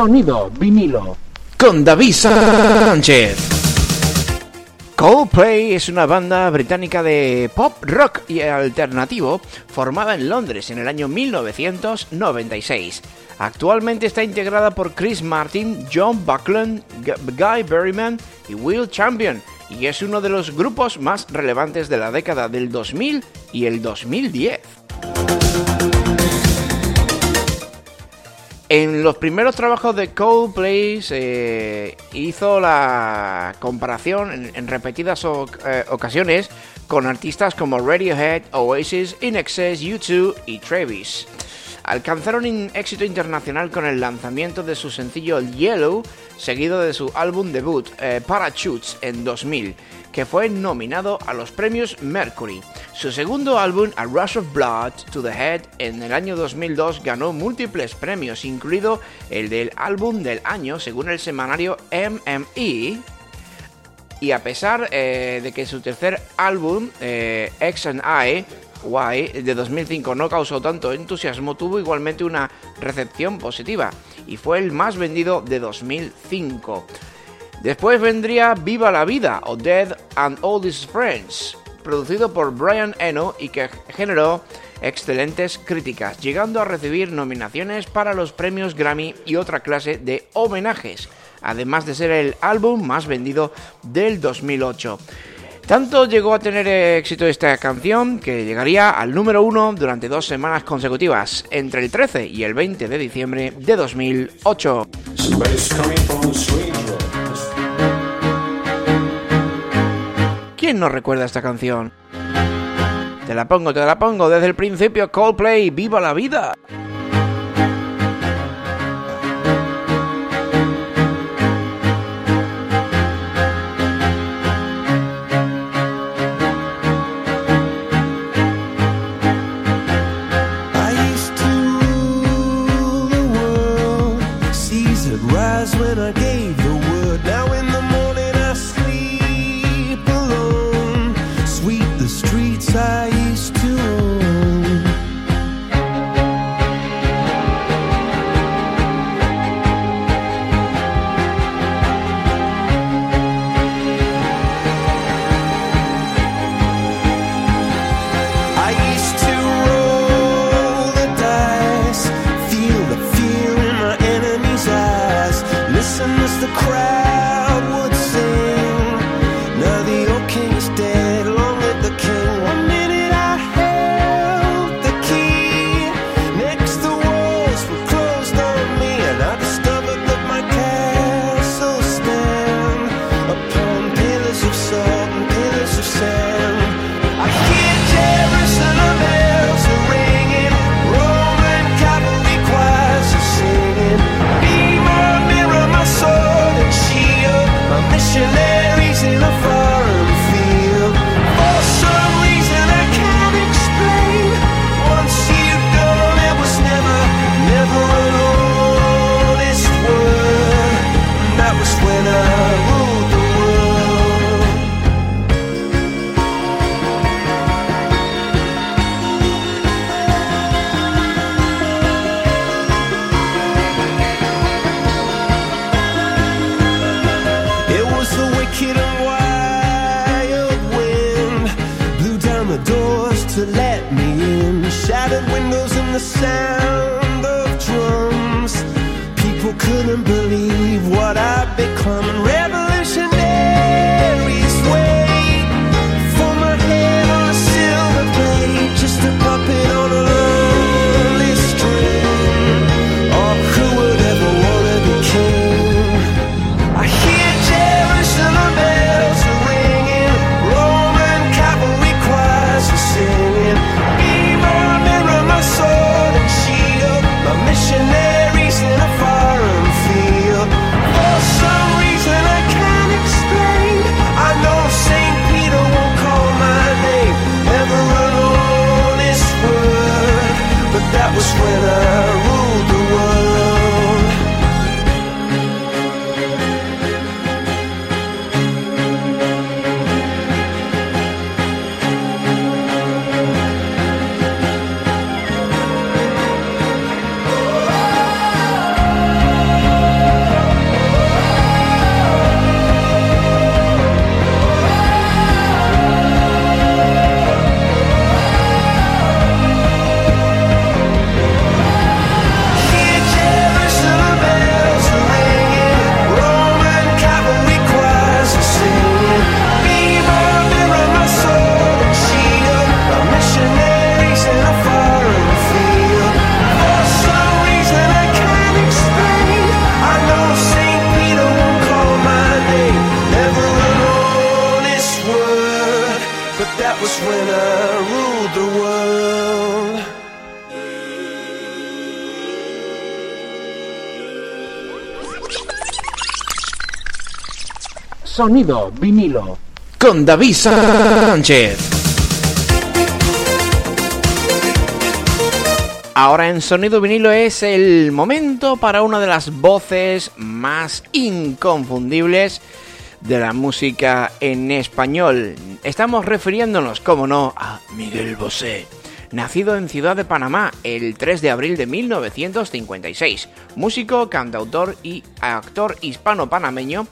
Sonido 0.01 0.49
vinilo. 0.57 1.15
Con 1.59 1.85
David 1.85 2.13
Sánchez. 2.13 3.37
Coldplay 4.95 5.75
es 5.75 5.89
una 5.89 6.07
banda 6.07 6.49
británica 6.49 7.03
de 7.03 7.51
pop, 7.55 7.75
rock 7.83 8.21
y 8.27 8.41
alternativo 8.41 9.39
formada 9.67 10.15
en 10.15 10.27
Londres 10.27 10.71
en 10.71 10.79
el 10.79 10.87
año 10.87 11.07
1996. 11.07 13.03
Actualmente 13.37 14.07
está 14.07 14.23
integrada 14.23 14.71
por 14.71 14.95
Chris 14.95 15.21
Martin, 15.21 15.85
John 15.93 16.25
Buckland, 16.25 16.81
Guy 17.05 17.61
Berryman 17.61 18.17
y 18.49 18.55
Will 18.55 18.89
Champion 18.89 19.39
y 19.69 19.85
es 19.85 20.01
uno 20.01 20.19
de 20.19 20.29
los 20.29 20.55
grupos 20.55 20.99
más 20.99 21.27
relevantes 21.29 21.89
de 21.89 21.97
la 21.97 22.11
década 22.11 22.49
del 22.49 22.71
2000 22.71 23.23
y 23.53 23.67
el 23.67 23.83
2010. 23.83 24.61
En 28.73 29.03
los 29.03 29.17
primeros 29.17 29.57
trabajos 29.57 29.93
de 29.97 30.13
Coldplay 30.13 31.01
se 31.01 31.97
hizo 32.13 32.61
la 32.61 33.53
comparación 33.59 34.49
en, 34.55 34.67
repetidas 34.69 35.25
eh, 35.25 35.83
ocasiones 35.89 36.49
con 36.87 37.05
artistas 37.05 37.53
como 37.53 37.79
Radiohead, 37.79 38.43
Oasis, 38.53 39.17
INXS, 39.19 39.81
U2 39.83 40.35
y 40.45 40.59
Travis. 40.59 41.27
Alcanzaron 41.83 42.71
éxito 42.73 43.03
internacional 43.03 43.71
con 43.71 43.85
el 43.85 43.99
lanzamiento 43.99 44.63
de 44.63 44.75
su 44.75 44.89
sencillo 44.89 45.41
Yellow, 45.41 46.01
seguido 46.41 46.79
de 46.79 46.93
su 46.93 47.11
álbum 47.13 47.51
debut 47.51 47.87
eh, 47.99 48.19
Parachutes 48.25 48.97
en 49.01 49.23
2000, 49.23 49.75
que 50.11 50.25
fue 50.25 50.49
nominado 50.49 51.19
a 51.27 51.33
los 51.33 51.51
premios 51.51 52.01
Mercury. 52.01 52.61
Su 52.93 53.11
segundo 53.11 53.59
álbum, 53.59 53.91
A 53.95 54.05
Rush 54.05 54.39
of 54.39 54.51
Blood 54.51 54.93
to 55.11 55.21
the 55.21 55.29
Head, 55.29 55.61
en 55.77 56.01
el 56.01 56.11
año 56.11 56.35
2002 56.35 57.03
ganó 57.03 57.31
múltiples 57.31 57.93
premios, 57.93 58.43
incluido 58.43 58.99
el 59.29 59.49
del 59.49 59.71
álbum 59.75 60.23
del 60.23 60.41
año 60.43 60.79
según 60.79 61.09
el 61.09 61.19
semanario 61.19 61.77
MME. 61.91 62.99
Y 64.19 64.31
a 64.31 64.43
pesar 64.43 64.89
eh, 64.91 65.41
de 65.43 65.51
que 65.51 65.65
su 65.65 65.81
tercer 65.81 66.21
álbum, 66.37 66.89
eh, 67.01 67.51
X 67.59 67.85
and 67.85 68.01
I, 68.01 68.45
Y, 68.83 69.41
de 69.41 69.53
2005 69.53 70.15
no 70.15 70.27
causó 70.27 70.59
tanto 70.59 70.91
entusiasmo, 70.91 71.55
tuvo 71.55 71.79
igualmente 71.79 72.23
una 72.23 72.49
recepción 72.79 73.37
positiva 73.37 73.91
y 74.27 74.37
fue 74.37 74.59
el 74.59 74.71
más 74.71 74.97
vendido 74.97 75.41
de 75.41 75.59
2005. 75.59 76.85
Después 77.61 78.01
vendría 78.01 78.55
Viva 78.55 78.91
la 78.91 79.05
Vida 79.05 79.41
o 79.45 79.55
Dead 79.55 79.95
and 80.15 80.39
All 80.41 80.65
His 80.65 80.87
Friends, 80.87 81.57
producido 81.83 82.33
por 82.33 82.53
Brian 82.55 82.95
Eno 82.97 83.35
y 83.39 83.49
que 83.49 83.69
generó 83.89 84.41
excelentes 84.81 85.59
críticas, 85.59 86.19
llegando 86.19 86.59
a 86.59 86.65
recibir 86.65 87.11
nominaciones 87.11 87.85
para 87.85 88.13
los 88.13 88.33
premios 88.33 88.75
Grammy 88.75 89.13
y 89.25 89.35
otra 89.35 89.59
clase 89.59 89.97
de 89.97 90.27
homenajes, 90.33 91.09
además 91.41 91.85
de 91.85 91.95
ser 91.95 92.11
el 92.11 92.35
álbum 92.41 92.85
más 92.85 93.05
vendido 93.05 93.53
del 93.83 94.19
2008. 94.19 94.99
Tanto 95.67 96.05
llegó 96.05 96.33
a 96.33 96.39
tener 96.39 96.67
éxito 96.67 97.25
esta 97.25 97.57
canción 97.57 98.19
que 98.19 98.43
llegaría 98.45 98.89
al 98.89 99.13
número 99.13 99.41
uno 99.41 99.73
durante 99.73 100.09
dos 100.09 100.25
semanas 100.25 100.63
consecutivas, 100.63 101.45
entre 101.49 101.83
el 101.83 101.91
13 101.91 102.27
y 102.27 102.43
el 102.43 102.53
20 102.53 102.87
de 102.87 102.97
diciembre 102.97 103.53
de 103.57 103.75
2008. 103.75 104.87
¿Quién 110.57 110.79
no 110.79 110.89
recuerda 110.89 111.25
esta 111.25 111.41
canción? 111.41 111.91
Te 113.25 113.35
la 113.35 113.47
pongo, 113.47 113.73
te 113.73 113.85
la 113.85 113.97
pongo 113.97 114.29
desde 114.29 114.47
el 114.47 114.55
principio, 114.55 115.09
Coldplay, 115.09 115.69
¡Viva 115.69 116.01
la 116.01 116.13
vida! 116.13 116.53
Doors 232.65 233.25
to 233.35 233.45
let 233.45 233.91
me 233.93 234.39
in. 234.39 234.69
Shattered 234.69 235.25
windows 235.31 235.75
and 235.75 235.93
the 235.93 235.99
sound 235.99 237.25
of 237.25 237.65
drums. 237.65 238.63
People 239.23 239.53
couldn't 239.57 240.03
believe 240.03 240.87
what 240.89 241.17
I'd 241.17 241.55
become. 241.57 242.05
Revolutionaries 242.23 244.55
wait 244.73 245.45
for 246.15 246.33
my 246.43 246.55
head 246.67 247.09
on 247.17 247.29
a 247.29 247.33
silver 247.33 248.05
plate, 248.15 248.75
just 248.77 248.99
a 249.09 249.11
puppet 249.23 249.71
on 249.81 249.91
a 249.91 250.40
Sonido 348.21 348.71
vinilo. 348.79 349.35
con 349.79 350.05
David 350.05 350.35
Sánchez. 350.35 351.57
Ahora 355.95 356.29
en 356.29 356.39
Sonido 356.39 356.81
Vinilo 356.81 357.11
es 357.11 357.41
el 357.41 357.91
momento 357.91 358.57
para 358.57 358.83
una 358.83 358.99
de 358.99 359.07
las 359.07 359.31
voces 359.31 360.11
más 360.17 360.83
inconfundibles 360.91 362.43
de 362.99 363.19
la 363.19 363.33
música 363.33 364.11
en 364.19 364.51
español. 364.51 365.33
Estamos 365.63 366.05
refiriéndonos, 366.05 366.79
como 366.79 367.07
no, 367.07 367.33
a 367.35 367.59
Miguel 367.75 368.17
Bosé. 368.17 368.67
Nacido 369.11 369.57
en 369.57 369.67
Ciudad 369.67 369.95
de 369.95 370.05
Panamá 370.05 370.51
el 370.63 370.95
3 370.95 371.21
de 371.21 371.31
abril 371.31 371.57
de 371.57 371.65
1956, 371.65 373.29
músico, 373.55 374.11
cantautor 374.11 374.77
y 374.83 375.03
actor 375.21 375.75
hispano-panameño 375.81 376.85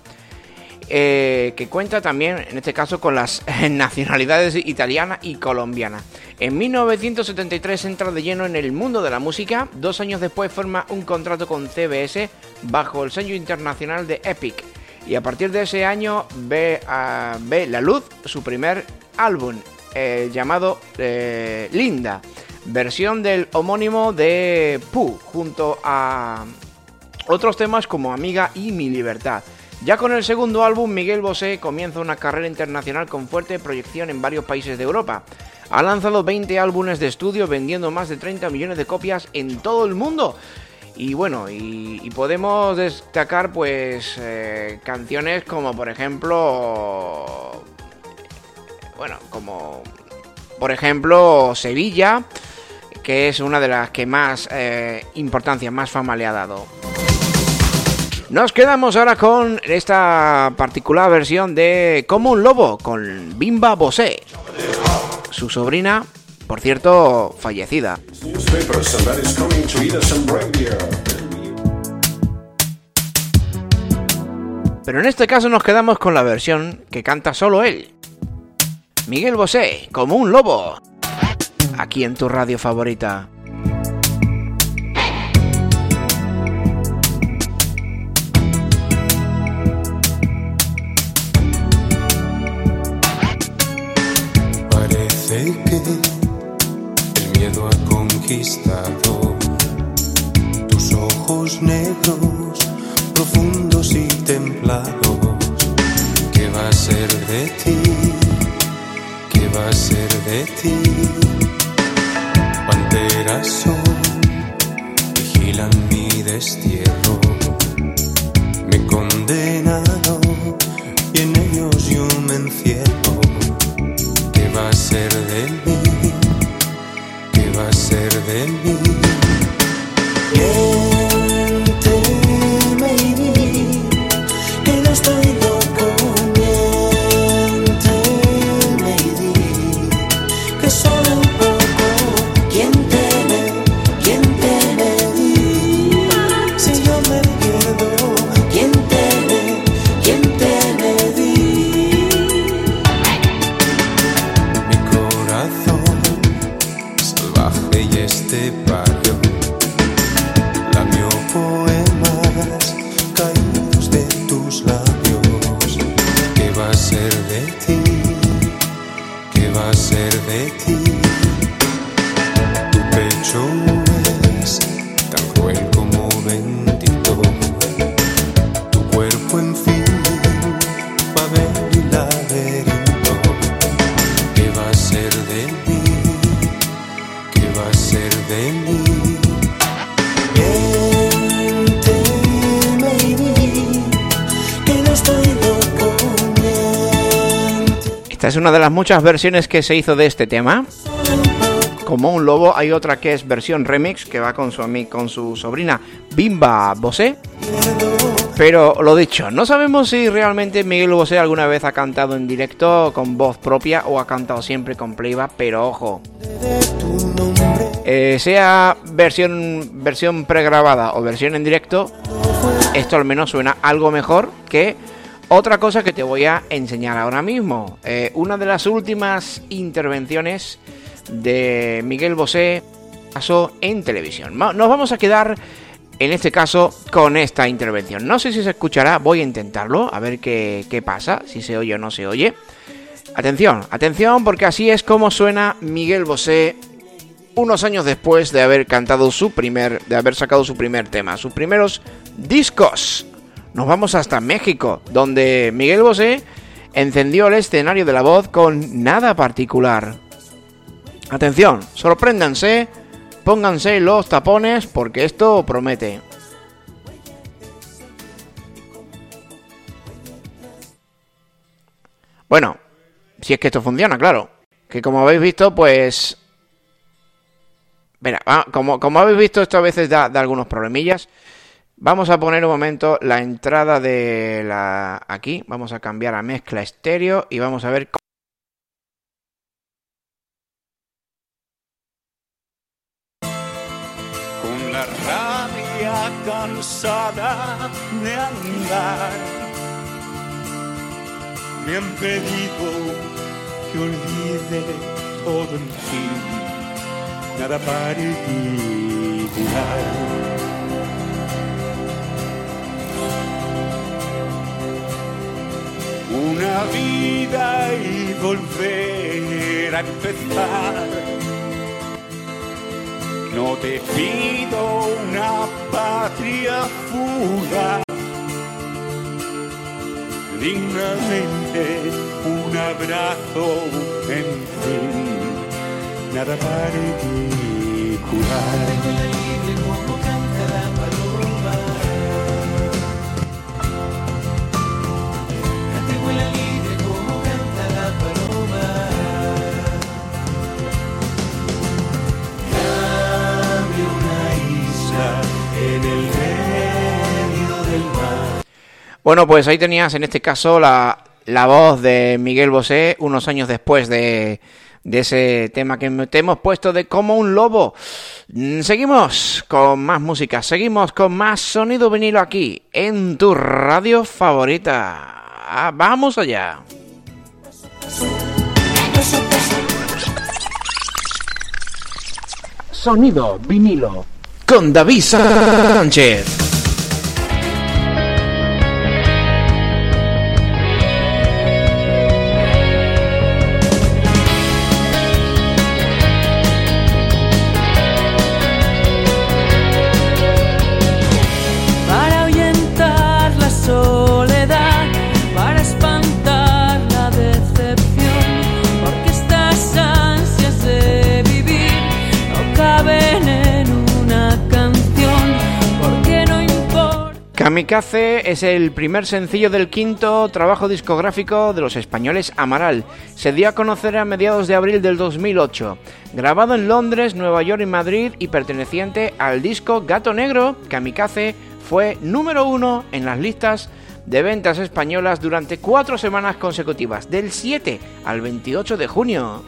eh, 0.89 1.53
que 1.55 1.67
cuenta 1.67 2.01
también, 2.01 2.37
en 2.49 2.57
este 2.57 2.73
caso, 2.73 2.99
con 2.99 3.15
las 3.15 3.43
nacionalidades 3.69 4.55
italiana 4.55 5.19
y 5.21 5.35
colombiana. 5.35 6.01
En 6.39 6.57
1973 6.57 7.85
entra 7.85 8.11
de 8.11 8.23
lleno 8.23 8.45
en 8.45 8.55
el 8.55 8.71
mundo 8.71 9.01
de 9.01 9.09
la 9.09 9.19
música. 9.19 9.67
Dos 9.73 9.99
años 9.99 10.21
después 10.21 10.51
forma 10.51 10.85
un 10.89 11.01
contrato 11.03 11.47
con 11.47 11.67
CBS 11.67 12.29
bajo 12.63 13.03
el 13.03 13.11
sello 13.11 13.35
internacional 13.35 14.07
de 14.07 14.21
Epic. 14.23 14.63
Y 15.07 15.15
a 15.15 15.21
partir 15.21 15.51
de 15.51 15.63
ese 15.63 15.85
año 15.85 16.25
ve, 16.35 16.79
a- 16.87 17.37
ve 17.41 17.67
la 17.67 17.81
luz 17.81 18.03
su 18.25 18.41
primer 18.43 18.85
álbum 19.17 19.55
eh, 19.95 20.29
llamado 20.31 20.79
eh, 20.97 21.69
Linda, 21.73 22.21
versión 22.65 23.23
del 23.23 23.47
homónimo 23.53 24.13
de 24.13 24.79
Pooh, 24.91 25.17
junto 25.23 25.79
a 25.83 26.45
otros 27.27 27.57
temas 27.57 27.87
como 27.87 28.13
Amiga 28.13 28.51
y 28.55 28.71
Mi 28.71 28.89
Libertad. 28.89 29.43
Ya 29.83 29.95
con 29.95 30.11
el 30.11 30.25
segundo 30.25 30.63
álbum, 30.65 30.93
Miguel 30.93 31.21
Bosé 31.21 31.57
comienza 31.59 32.01
una 32.01 32.17
carrera 32.17 32.47
internacional 32.47 33.07
con 33.07 33.29
fuerte 33.29 33.59
proyección 33.59 34.09
en 34.09 34.21
varios 34.21 34.43
países 34.43 34.77
de 34.77 34.83
Europa. 34.83 35.23
Ha 35.69 35.81
lanzado 35.81 36.23
20 36.23 36.59
álbumes 36.59 36.99
de 36.99 37.07
estudio 37.07 37.47
vendiendo 37.47 37.89
más 37.89 38.09
de 38.09 38.17
30 38.17 38.49
millones 38.49 38.77
de 38.77 38.85
copias 38.85 39.29
en 39.31 39.59
todo 39.59 39.85
el 39.85 39.95
mundo. 39.95 40.35
Y 40.95 41.13
bueno, 41.13 41.49
y, 41.49 42.09
podemos 42.13 42.75
destacar 42.75 43.53
pues 43.53 44.17
eh, 44.19 44.81
canciones 44.83 45.45
como 45.45 45.73
por 45.73 45.87
ejemplo... 45.87 47.63
Bueno, 48.97 49.17
como 49.29 49.81
por 50.59 50.71
ejemplo 50.71 51.53
Sevilla, 51.55 52.23
que 53.01 53.29
es 53.29 53.39
una 53.39 53.61
de 53.61 53.69
las 53.69 53.91
que 53.91 54.05
más 54.05 54.49
eh, 54.51 55.05
importancia, 55.13 55.71
más 55.71 55.89
fama 55.89 56.17
le 56.17 56.25
ha 56.25 56.33
dado. 56.33 56.65
Nos 58.29 58.53
quedamos 58.53 58.95
ahora 58.95 59.15
con 59.15 59.59
esta 59.63 60.53
particular 60.55 61.09
versión 61.09 61.55
de 61.55 62.05
Como 62.07 62.29
un 62.29 62.43
lobo 62.43 62.77
con 62.77 63.39
Bimba 63.39 63.73
Bosé. 63.73 64.21
Su 65.31 65.49
sobrina, 65.49 66.05
por 66.45 66.61
cierto, 66.61 67.35
fallecida. 67.39 67.99
Pero 74.85 74.99
en 74.99 75.05
este 75.07 75.25
caso 75.25 75.49
nos 75.49 75.63
quedamos 75.63 75.97
con 75.97 76.13
la 76.13 76.21
versión 76.21 76.85
que 76.91 77.01
canta 77.01 77.33
solo 77.33 77.63
él. 77.63 77.95
Miguel 79.07 79.37
Bosé, 79.37 79.89
como 79.91 80.15
un 80.15 80.31
lobo. 80.31 80.79
Aquí 81.79 82.03
en 82.03 82.13
tu 82.13 82.29
radio 82.29 82.59
favorita. 82.59 83.27
El 95.71 97.39
miedo 97.39 97.67
ha 97.67 97.89
conquistado 97.89 99.35
tus 100.67 100.93
ojos 100.93 101.61
negros, 101.61 102.57
profundos 103.13 103.93
y 103.93 104.07
templados. 104.07 104.95
¿Qué 106.33 106.49
va 106.49 106.69
a 106.69 106.73
ser 106.73 107.07
de 107.27 107.45
ti? 107.63 107.77
¿Qué 109.31 109.47
va 109.49 109.69
a 109.69 109.73
ser 109.73 109.98
Esta 198.19 198.27
es 198.27 198.35
una 198.35 198.51
de 198.51 198.59
las 198.59 198.69
muchas 198.69 199.01
versiones 199.01 199.47
que 199.47 199.63
se 199.63 199.77
hizo 199.77 199.95
de 199.95 200.05
este 200.05 200.27
tema. 200.27 200.65
Como 201.85 202.13
un 202.13 202.25
lobo, 202.25 202.53
hay 202.53 202.73
otra 202.73 202.99
que 202.99 203.13
es 203.13 203.25
versión 203.25 203.63
remix 203.63 204.05
que 204.05 204.19
va 204.19 204.33
con 204.33 204.51
su, 204.51 204.61
con 204.89 205.07
su 205.07 205.37
sobrina 205.37 205.79
Bimba 206.13 206.73
Bosé. 206.75 207.15
Pero 208.35 208.75
lo 208.83 208.97
dicho, 208.97 209.31
no 209.31 209.45
sabemos 209.45 209.91
si 209.91 210.09
realmente 210.09 210.65
Miguel 210.65 210.91
Bosé 210.91 211.17
alguna 211.17 211.47
vez 211.47 211.63
ha 211.63 211.71
cantado 211.71 212.17
en 212.17 212.27
directo 212.27 212.91
con 212.93 213.17
voz 213.17 213.37
propia 213.37 213.83
o 213.85 214.01
ha 214.01 214.05
cantado 214.05 214.41
siempre 214.41 214.75
con 214.75 214.95
playback, 214.95 215.31
pero 215.37 215.69
ojo. 215.69 216.01
Eh, 217.85 218.17
sea 218.19 218.75
versión, 218.91 219.69
versión 219.75 220.25
pregrabada 220.25 220.93
o 220.95 221.01
versión 221.01 221.35
en 221.35 221.45
directo, 221.45 221.89
esto 222.73 222.97
al 222.97 223.05
menos 223.05 223.29
suena 223.29 223.55
algo 223.61 223.91
mejor 223.91 224.29
que 224.49 224.75
otra 225.29 225.57
cosa 225.57 225.83
que 225.83 225.93
te 225.93 226.03
voy 226.03 226.25
a 226.25 226.43
enseñar 226.49 226.97
ahora 226.97 227.21
mismo. 227.21 227.77
Eh, 227.83 228.11
una 228.15 228.37
de 228.37 228.45
las 228.45 228.65
últimas 228.65 229.41
intervenciones 229.49 230.59
de 231.11 231.81
Miguel 231.83 232.15
Bosé 232.15 232.63
pasó 233.13 233.53
en 233.61 233.83
televisión. 233.83 234.37
Nos 234.37 234.69
vamos 234.69 234.91
a 234.91 234.97
quedar 234.97 235.35
en 235.97 236.11
este 236.11 236.31
caso 236.31 236.73
con 236.91 237.17
esta 237.17 237.47
intervención. 237.47 238.07
No 238.07 238.19
sé 238.19 238.31
si 238.31 238.43
se 238.43 238.51
escuchará, 238.51 238.97
voy 238.99 239.21
a 239.21 239.23
intentarlo, 239.23 239.93
a 239.93 239.99
ver 239.99 240.19
qué, 240.19 240.65
qué 240.69 240.81
pasa, 240.81 241.21
si 241.25 241.41
se 241.41 241.57
oye 241.57 241.75
o 241.75 241.77
no 241.77 241.91
se 241.91 242.07
oye. 242.07 242.33
Atención, 243.15 243.63
atención, 243.69 244.23
porque 244.23 244.45
así 244.45 244.69
es 244.69 244.83
como 244.83 245.11
suena 245.11 245.57
Miguel 245.61 246.05
Bosé 246.05 246.55
unos 247.35 247.63
años 247.63 247.85
después 247.85 248.31
de 248.31 248.41
haber 248.41 248.65
cantado 248.65 249.11
su 249.11 249.31
primer, 249.31 249.81
de 249.85 249.95
haber 249.95 250.15
sacado 250.15 250.43
su 250.43 250.55
primer 250.55 250.87
tema, 250.89 251.17
sus 251.17 251.33
primeros 251.33 251.81
discos. 252.17 253.05
Nos 253.53 253.67
vamos 253.67 253.95
hasta 253.95 254.19
México, 254.21 254.81
donde 254.91 255.51
Miguel 255.53 255.83
Bosé 255.83 256.23
encendió 256.73 257.27
el 257.27 257.33
escenario 257.33 257.85
de 257.85 257.93
la 257.93 258.01
voz 258.01 258.27
con 258.29 258.83
nada 258.83 259.15
particular. 259.15 259.95
Atención, 261.09 261.61
sorpréndanse, 261.73 262.67
pónganse 263.23 263.79
los 263.79 264.07
tapones 264.07 264.67
porque 264.67 265.03
esto 265.03 265.43
promete. 265.45 265.99
Bueno, 272.27 272.57
si 273.21 273.33
es 273.33 273.39
que 273.39 273.47
esto 273.47 273.61
funciona, 273.61 273.97
claro. 273.97 274.29
Que 274.67 274.81
como 274.81 275.01
habéis 275.01 275.21
visto, 275.21 275.53
pues... 275.55 276.17
Mira, 278.01 278.19
va- 278.27 278.45
como, 278.51 278.79
como 278.79 278.99
habéis 278.99 279.17
visto, 279.17 279.41
esto 279.41 279.57
a 279.57 279.61
veces 279.61 279.89
da, 279.89 280.09
da 280.09 280.19
algunos 280.19 280.47
problemillas. 280.47 281.09
Vamos 281.81 282.09
a 282.09 282.19
poner 282.19 282.43
un 282.43 282.51
momento 282.51 282.97
la 283.01 283.19
entrada 283.19 283.79
de 283.79 284.43
la... 284.45 285.01
Aquí, 285.07 285.43
vamos 285.47 285.71
a 285.71 285.79
cambiar 285.79 286.13
a 286.13 286.21
mezcla 286.21 286.61
estéreo 286.61 287.25
y 287.29 287.39
vamos 287.39 287.63
a 287.63 287.69
ver... 287.71 287.89
cómo- 287.89 287.99
con 294.41 294.73
la 294.73 294.85
rabia 294.85 296.11
cansada 296.25 297.69
de 298.03 298.13
andar. 298.13 299.11
Me 301.65 301.77
han 301.77 301.89
pedido 301.95 302.69
que 303.71 303.79
olvide 303.79 304.61
todo 305.23 305.55
en 305.55 305.69
fin, 305.87 306.11
nada 307.39 307.57
particular. 307.59 308.19
Una 316.39 316.63
vida 316.71 317.67
y 317.73 318.13
volver 318.23 319.75
a 319.75 319.81
empezar. 319.81 320.87
No 323.35 323.57
te 323.57 323.81
pido 323.93 324.87
una 325.03 325.31
patria 325.69 326.63
fugaz, 326.89 327.83
dignamente 330.39 331.91
un 332.23 332.55
abrazo, 332.55 333.45
en 334.07 334.29
fin, 334.61 334.95
nada 336.13 336.35
particular. 336.37 337.19
Dame 340.49 340.78
Bueno, 359.09 359.25
pues 359.25 359.47
ahí 359.47 359.57
tenías 359.57 359.91
en 359.95 360.03
este 360.03 360.21
caso 360.21 360.59
la, 360.59 360.95
la 361.25 361.47
voz 361.47 361.81
de 361.81 362.17
Miguel 362.19 362.51
Bosé 362.51 362.95
unos 362.99 363.27
años 363.27 363.47
después 363.47 363.89
de, 363.89 364.39
de 364.83 364.99
ese 364.99 365.49
tema 365.51 365.79
que 365.79 365.89
te 366.05 366.19
hemos 366.19 366.37
puesto 366.41 366.71
de 366.71 366.85
como 366.85 367.17
un 367.17 367.33
lobo. 367.33 367.73
Mm, 368.31 368.61
Seguimos 368.61 369.43
con 369.47 369.79
más 369.79 369.99
música, 369.99 370.43
seguimos 370.43 370.91
con 370.91 371.11
más 371.17 371.41
sonido 371.41 371.89
vinilo 371.89 372.19
aquí 372.19 372.61
en 372.71 373.17
tu 373.17 373.33
radio 373.33 374.03
favorita. 374.05 375.23
Ah, 375.49 375.71
vamos 375.73 376.19
allá. 376.19 376.59
Sonido 382.69 383.39
vinilo. 383.39 384.05
Con 384.45 384.71
David 384.71 385.01
Sánchez. 385.01 386.48
Kamikaze 417.59 418.31
es 418.31 418.41
el 418.41 418.71
primer 418.71 419.05
sencillo 419.05 419.49
del 419.49 419.69
quinto 419.69 420.29
trabajo 420.29 420.69
discográfico 420.69 421.51
de 421.51 421.59
los 421.59 421.75
españoles 421.75 422.31
Amaral. 422.37 422.85
Se 423.15 423.33
dio 423.33 423.49
a 423.49 423.51
conocer 423.51 423.97
a 423.97 424.05
mediados 424.05 424.47
de 424.47 424.55
abril 424.55 424.81
del 424.81 424.95
2008. 424.95 425.77
Grabado 426.13 426.55
en 426.55 426.69
Londres, 426.69 427.15
Nueva 427.15 427.43
York 427.43 427.61
y 427.61 427.65
Madrid 427.65 428.13
y 428.17 428.29
perteneciente 428.29 429.13
al 429.17 429.41
disco 429.41 429.81
Gato 429.81 430.13
Negro, 430.13 430.55
Kamikaze 430.69 431.35
fue 431.67 431.97
número 431.99 432.45
uno 432.45 432.85
en 432.93 433.03
las 433.03 433.19
listas 433.19 433.69
de 434.05 434.23
ventas 434.23 434.57
españolas 434.57 435.19
durante 435.19 435.57
cuatro 435.57 435.97
semanas 435.97 436.37
consecutivas, 436.37 437.11
del 437.11 437.29
7 437.29 437.77
al 438.05 438.21
28 438.21 438.77
de 438.77 438.87
junio. 438.87 439.43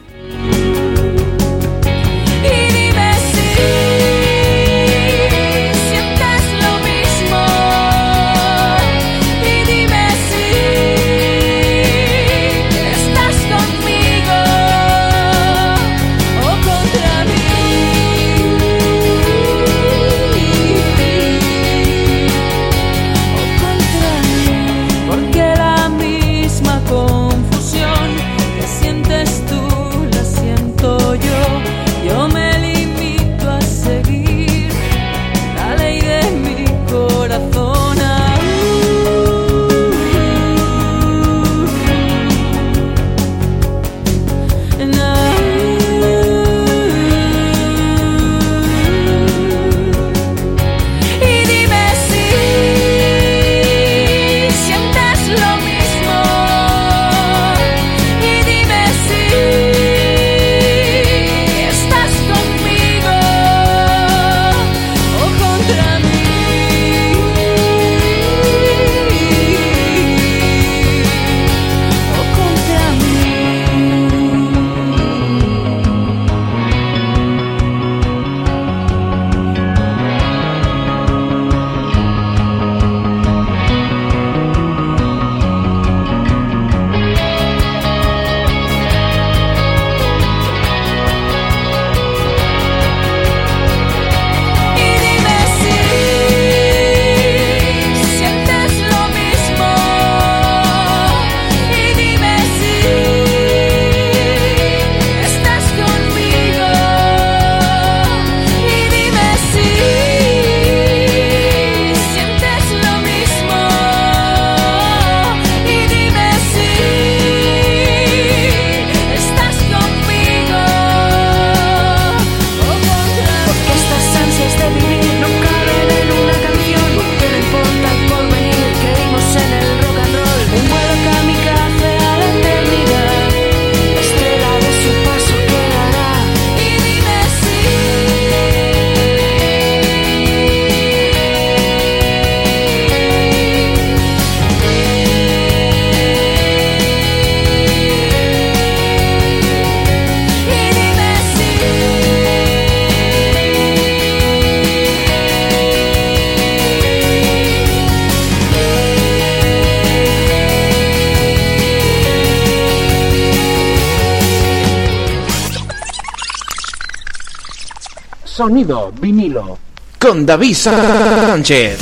Sonido 168.42 168.90
vinilo. 169.00 169.56
con 170.00 170.26
David 170.26 170.56
Sánchez. 170.56 171.78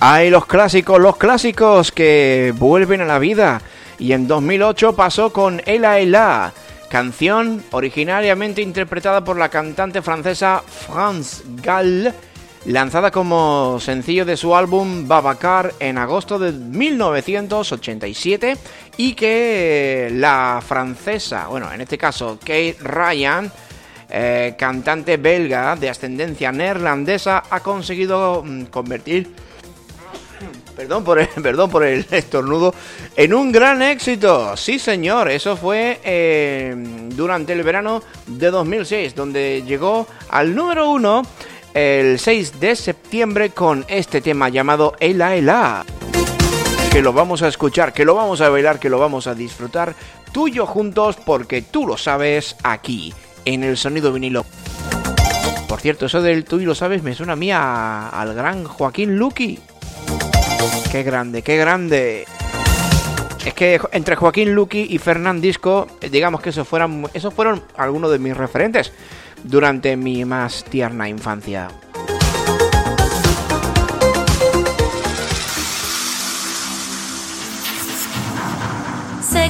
Hay 0.00 0.30
los 0.30 0.46
clásicos, 0.46 0.98
los 0.98 1.18
clásicos 1.18 1.92
que 1.92 2.54
vuelven 2.56 3.02
a 3.02 3.04
la 3.04 3.18
vida. 3.18 3.60
Y 3.98 4.14
en 4.14 4.26
2008 4.26 4.96
pasó 4.96 5.30
con 5.30 5.60
Ela 5.66 5.98
Ela, 5.98 6.54
canción 6.88 7.62
originariamente 7.72 8.62
interpretada 8.62 9.22
por 9.22 9.36
la 9.36 9.50
cantante 9.50 10.00
francesa 10.00 10.62
France 10.66 11.42
Gall, 11.62 12.14
lanzada 12.64 13.10
como 13.10 13.76
sencillo 13.78 14.24
de 14.24 14.38
su 14.38 14.56
álbum 14.56 15.06
Babacar 15.06 15.74
en 15.80 15.98
agosto 15.98 16.38
de 16.38 16.52
1987 16.52 18.56
y 18.96 19.12
que 19.12 20.08
la 20.14 20.62
francesa, 20.66 21.48
bueno, 21.48 21.70
en 21.70 21.82
este 21.82 21.98
caso 21.98 22.38
Kate 22.40 22.78
Ryan, 22.80 23.52
eh, 24.10 24.54
cantante 24.58 25.16
belga 25.16 25.76
de 25.76 25.88
ascendencia 25.88 26.50
neerlandesa, 26.50 27.44
ha 27.48 27.60
conseguido 27.60 28.42
mm, 28.44 28.64
convertir, 28.64 29.30
perdón 30.76 31.04
por, 31.04 31.20
el, 31.20 31.28
perdón 31.42 31.70
por 31.70 31.84
el 31.84 32.06
estornudo, 32.10 32.74
en 33.16 33.34
un 33.34 33.52
gran 33.52 33.82
éxito. 33.82 34.56
Sí, 34.56 34.78
señor, 34.78 35.30
eso 35.30 35.56
fue 35.56 36.00
eh, 36.02 36.74
durante 37.10 37.52
el 37.52 37.62
verano 37.62 38.02
de 38.26 38.50
2006, 38.50 39.14
donde 39.14 39.62
llegó 39.66 40.06
al 40.30 40.54
número 40.54 40.90
uno 40.90 41.22
el 41.72 42.18
6 42.18 42.58
de 42.58 42.74
septiembre 42.74 43.50
con 43.50 43.84
este 43.88 44.20
tema 44.20 44.48
llamado 44.48 44.94
Ela 44.98 45.36
Ela. 45.36 45.84
Que 46.90 47.02
lo 47.02 47.12
vamos 47.12 47.42
a 47.42 47.48
escuchar, 47.48 47.92
que 47.92 48.04
lo 48.04 48.16
vamos 48.16 48.40
a 48.40 48.48
bailar, 48.48 48.80
que 48.80 48.88
lo 48.88 48.98
vamos 48.98 49.28
a 49.28 49.34
disfrutar 49.36 49.94
tú 50.32 50.48
y 50.48 50.52
yo 50.52 50.66
juntos 50.66 51.16
porque 51.24 51.62
tú 51.62 51.86
lo 51.86 51.96
sabes 51.96 52.56
aquí, 52.62 53.12
en 53.44 53.64
el 53.64 53.76
sonido 53.76 54.12
vinilo. 54.12 54.44
Por 55.68 55.80
cierto, 55.80 56.06
eso 56.06 56.20
del 56.20 56.44
tú 56.44 56.60
y 56.60 56.64
lo 56.64 56.74
sabes 56.74 57.02
me 57.02 57.14
suena 57.14 57.34
a 57.34 57.36
mí 57.36 57.50
al 57.52 58.34
gran 58.34 58.64
Joaquín 58.64 59.16
Luqui. 59.16 59.58
Qué 60.90 61.02
grande, 61.02 61.42
qué 61.42 61.56
grande. 61.56 62.26
Es 63.44 63.54
que 63.54 63.80
entre 63.92 64.16
Joaquín 64.16 64.54
Luqui 64.54 64.86
y 64.90 64.98
Fernán 64.98 65.40
Disco, 65.40 65.86
eh, 66.00 66.10
digamos 66.10 66.40
que 66.40 66.50
esos 66.50 66.66
fueron 66.66 67.62
algunos 67.76 68.10
de 68.10 68.18
mis 68.18 68.36
referentes 68.36 68.92
durante 69.44 69.96
mi 69.96 70.24
más 70.24 70.64
tierna 70.64 71.08
infancia. 71.08 71.68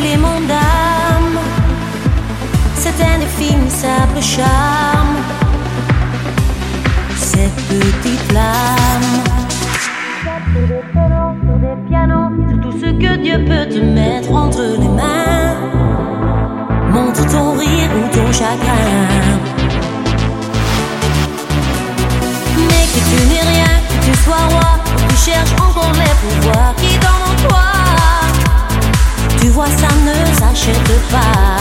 supplément 0.00 0.40
d'âme 0.48 1.38
cet 2.74 2.98
indéfinissable 3.00 4.22
charme, 4.22 5.16
cette 7.16 7.54
petite 7.68 8.20
flamme. 8.30 9.24
Des 11.60 11.88
pianos, 11.88 12.30
tout 12.62 12.72
ce 12.72 12.86
que 12.86 13.16
Dieu 13.16 13.44
peut 13.44 13.66
te 13.68 13.80
mettre 13.80 14.32
entre 14.32 14.62
les 14.78 14.88
mains. 14.88 15.56
Montre 16.90 17.26
ton 17.26 17.52
rire 17.52 17.90
ou 17.96 18.14
ton 18.14 18.32
chagrin. 18.32 19.38
Mais 22.68 22.86
que 22.92 23.00
tu 23.10 23.28
n'es 23.28 23.46
rien, 23.52 23.74
que 23.88 24.06
tu 24.06 24.18
sois 24.24 24.46
roi, 24.48 24.78
tu 25.08 25.16
cherches 25.16 25.54
encore 25.60 25.92
les 25.92 26.14
pouvoirs 26.22 26.74
qui 26.76 26.96
en 27.06 27.48
toi. 27.48 28.19
Tu 29.40 29.48
vois, 29.48 29.66
ça 29.66 29.88
ne 30.04 30.34
s'achète 30.38 31.00
pas. 31.10 31.60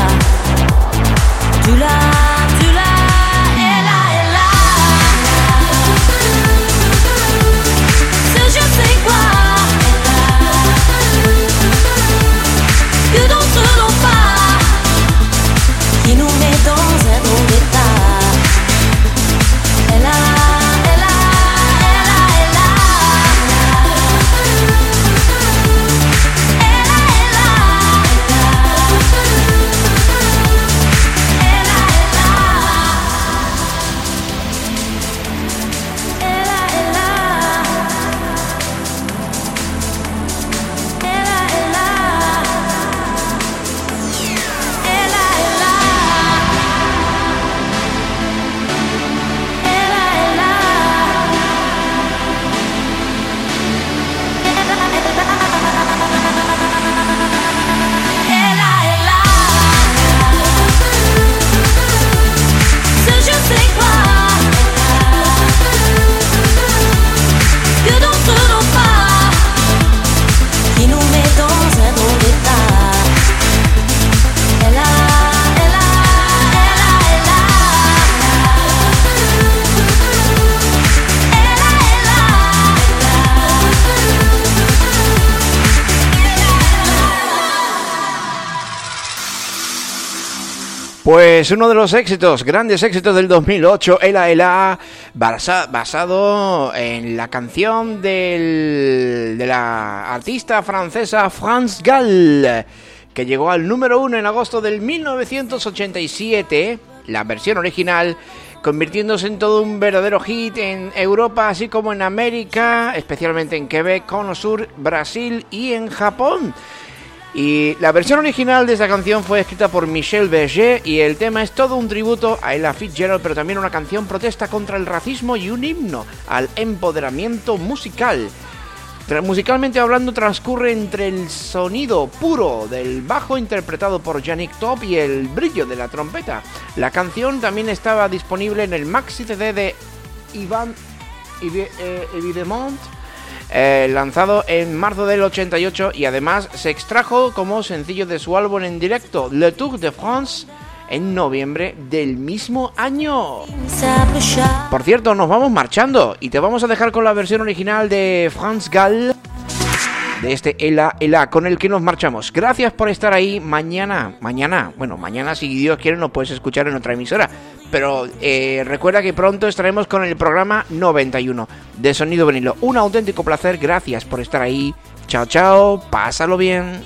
Pues 91.12 91.50
uno 91.50 91.68
de 91.68 91.74
los 91.74 91.92
éxitos, 91.94 92.44
grandes 92.44 92.84
éxitos 92.84 93.16
del 93.16 93.28
2008, 93.28 94.00
Ela 94.00 94.30
Ela, 94.30 94.78
basa- 95.16 95.66
basado 95.66 96.72
en 96.76 97.18
la 97.18 97.30
canción 97.30 98.00
del- 98.00 99.36
de 99.36 99.48
la 99.48 100.14
artista 100.14 100.62
francesa 100.62 101.28
France 101.32 101.82
Gall, 101.84 102.64
que 103.12 103.26
llegó 103.26 103.50
al 103.50 103.68
número 103.68 104.00
uno 104.00 104.18
en 104.20 104.28
agosto 104.28 104.62
del 104.62 104.82
1987, 104.82 106.78
la 107.08 107.24
versión 107.24 107.58
original, 107.58 108.16
convirtiéndose 108.62 109.26
en 109.26 109.40
todo 109.40 109.64
un 109.64 109.80
verdadero 109.80 110.20
hit 110.20 110.60
en 110.60 110.92
Europa, 110.96 111.50
así 111.50 111.70
como 111.70 111.92
en 111.92 112.04
América, 112.04 112.94
especialmente 112.96 113.56
en 113.56 113.68
Quebec, 113.68 114.06
Cono 114.06 114.36
Sur, 114.36 114.70
Brasil 114.78 115.44
y 115.50 115.74
en 115.74 115.88
Japón. 115.90 116.54
Y 117.34 117.76
la 117.80 117.92
versión 117.92 118.20
original 118.20 118.66
de 118.66 118.74
esta 118.74 118.88
canción 118.88 119.24
fue 119.24 119.42
escrita 119.42 119.68
por 119.68 119.86
Michel 119.86 120.30
Berger 120.30 120.82
y 120.84 121.00
el 121.02 121.16
tema 121.16 121.44
es 121.44 121.52
todo 121.52 121.76
un 121.76 121.88
tributo 121.88 122.40
a 122.42 122.56
Ella 122.56 122.74
Fitzgerald, 122.74 123.22
pero 123.22 123.36
también 123.36 123.60
una 123.60 123.70
canción 123.70 124.08
protesta 124.08 124.48
contra 124.48 124.78
el 124.78 124.88
racismo 124.88 125.36
y 125.38 125.52
un 125.52 125.64
himno 125.64 126.06
al 126.28 126.50
empoderamiento 126.56 127.58
musical. 127.58 128.28
Tra- 129.08 129.22
Musicalmente 129.22 129.80
hablando, 129.80 130.12
transcurre 130.12 130.72
entre 130.72 131.08
el 131.08 131.30
sonido 131.30 132.08
puro 132.08 132.68
del 132.68 133.04
bajo 133.04 133.38
interpretado 133.38 134.00
por 134.00 134.22
Yannick 134.24 134.58
Top 134.58 134.84
y 134.84 134.96
el 134.98 135.28
brillo 135.28 135.68
de 135.68 135.76
la 135.76 135.88
trompeta. 135.88 136.42
La 136.78 136.90
canción 136.90 137.40
también 137.42 137.70
estaba 137.70 138.10
disponible 138.10 138.64
en 138.64 138.74
el 138.74 138.88
maxi 138.88 139.24
CD 139.24 139.54
de 139.54 139.76
Ivan 140.34 140.74
eh, 141.42 142.08
Evidemont, 142.16 142.80
eh, 143.52 143.90
lanzado 143.92 144.44
en 144.48 144.78
marzo 144.78 145.06
del 145.06 145.24
88 145.24 145.92
y 145.94 146.06
además 146.06 146.50
se 146.54 146.70
extrajo 146.70 147.34
como 147.34 147.64
sencillo 147.64 148.06
de 148.06 148.20
su 148.20 148.38
álbum 148.38 148.64
en 148.64 148.80
directo 148.80 149.30
Le 149.32 149.52
Tour 149.52 149.80
de 149.80 149.92
France 149.92 150.46
en 150.90 151.16
noviembre 151.16 151.76
del 151.90 152.18
mismo 152.18 152.74
año. 152.76 153.46
Por 154.70 154.84
cierto, 154.84 155.16
nos 155.16 155.30
vamos 155.30 155.52
marchando 155.52 156.18
y 156.20 156.30
te 156.30 156.40
vamos 156.40 156.64
a 156.64 156.68
dejar 156.68 156.92
con 156.92 157.04
la 157.04 157.14
versión 157.14 157.42
original 157.42 157.90
de 157.90 158.32
Franz 158.34 158.70
Gall 158.70 159.16
de 160.22 160.34
este 160.34 160.56
Ela 160.60 160.96
Ela 161.00 161.30
con 161.30 161.46
el 161.48 161.58
que 161.58 161.70
nos 161.70 161.82
marchamos. 161.82 162.34
Gracias 162.34 162.74
por 162.74 162.90
estar 162.90 163.14
ahí. 163.14 163.40
Mañana, 163.40 164.16
mañana, 164.20 164.72
bueno, 164.78 164.98
mañana 164.98 165.36
si 165.36 165.48
Dios 165.48 165.78
quiere 165.78 165.98
nos 165.98 166.12
puedes 166.12 166.32
escuchar 166.32 166.68
en 166.68 166.76
otra 166.76 166.94
emisora. 166.94 167.30
Pero 167.72 168.08
eh, 168.22 168.64
recuerda 168.66 169.02
que 169.02 169.14
pronto 169.14 169.48
estaremos 169.48 169.88
con 169.88 170.04
el 170.04 170.16
programa 170.18 170.66
91 170.70 171.48
de 171.78 171.94
Sonido 171.94 172.26
Venilo. 172.26 172.56
Un 172.62 172.78
auténtico 172.78 173.24
placer. 173.24 173.58
Gracias 173.58 174.06
por 174.06 174.20
estar 174.20 174.42
ahí. 174.42 174.74
Chao, 175.08 175.26
chao. 175.26 175.82
Pásalo 175.90 176.38
bien. 176.38 176.84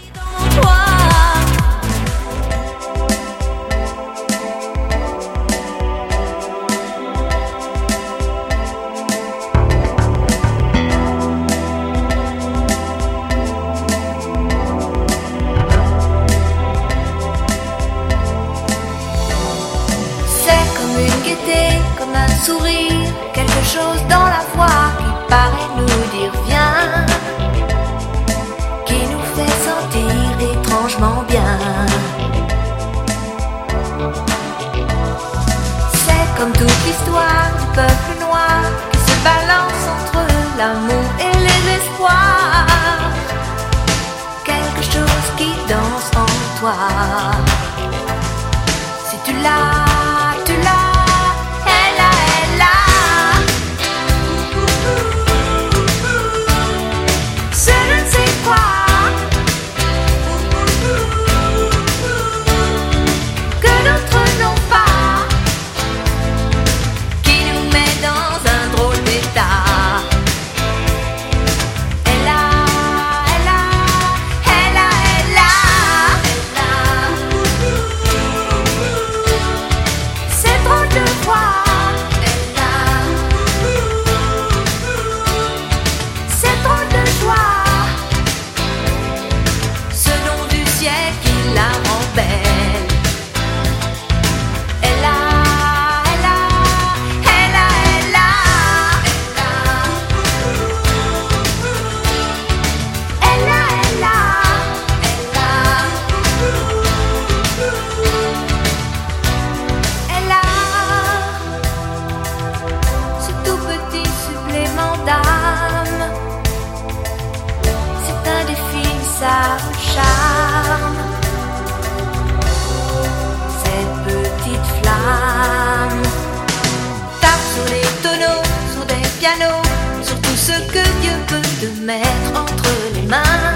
Ce 130.44 130.60
que 130.74 130.84
Dieu 131.02 131.16
peut 131.28 131.48
te 131.62 131.68
mettre 131.86 132.32
entre 132.36 132.70
les 132.96 133.04
mains. 133.04 133.54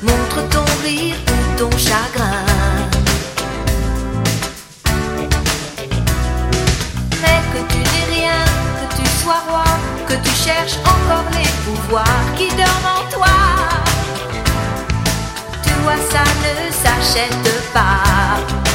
Montre 0.00 0.48
ton 0.48 0.64
rire 0.84 1.16
ou 1.32 1.58
ton 1.58 1.70
chagrin. 1.76 2.44
Mais 7.22 7.40
que 7.52 7.60
tu 7.72 7.78
n'es 7.78 8.06
rien, 8.16 8.44
que 8.78 8.86
tu 8.96 9.06
sois 9.20 9.42
roi, 9.48 9.64
que 10.08 10.14
tu 10.24 10.32
cherches 10.44 10.78
encore 10.94 11.28
les 11.32 11.50
pouvoirs 11.64 12.26
qui 12.36 12.48
dorment 12.50 12.92
en 12.98 13.10
toi. 13.10 13.36
Tu 15.64 15.72
vois, 15.82 16.00
ça 16.12 16.24
ne 16.44 16.54
s'achète 16.82 17.72
pas. 17.74 18.65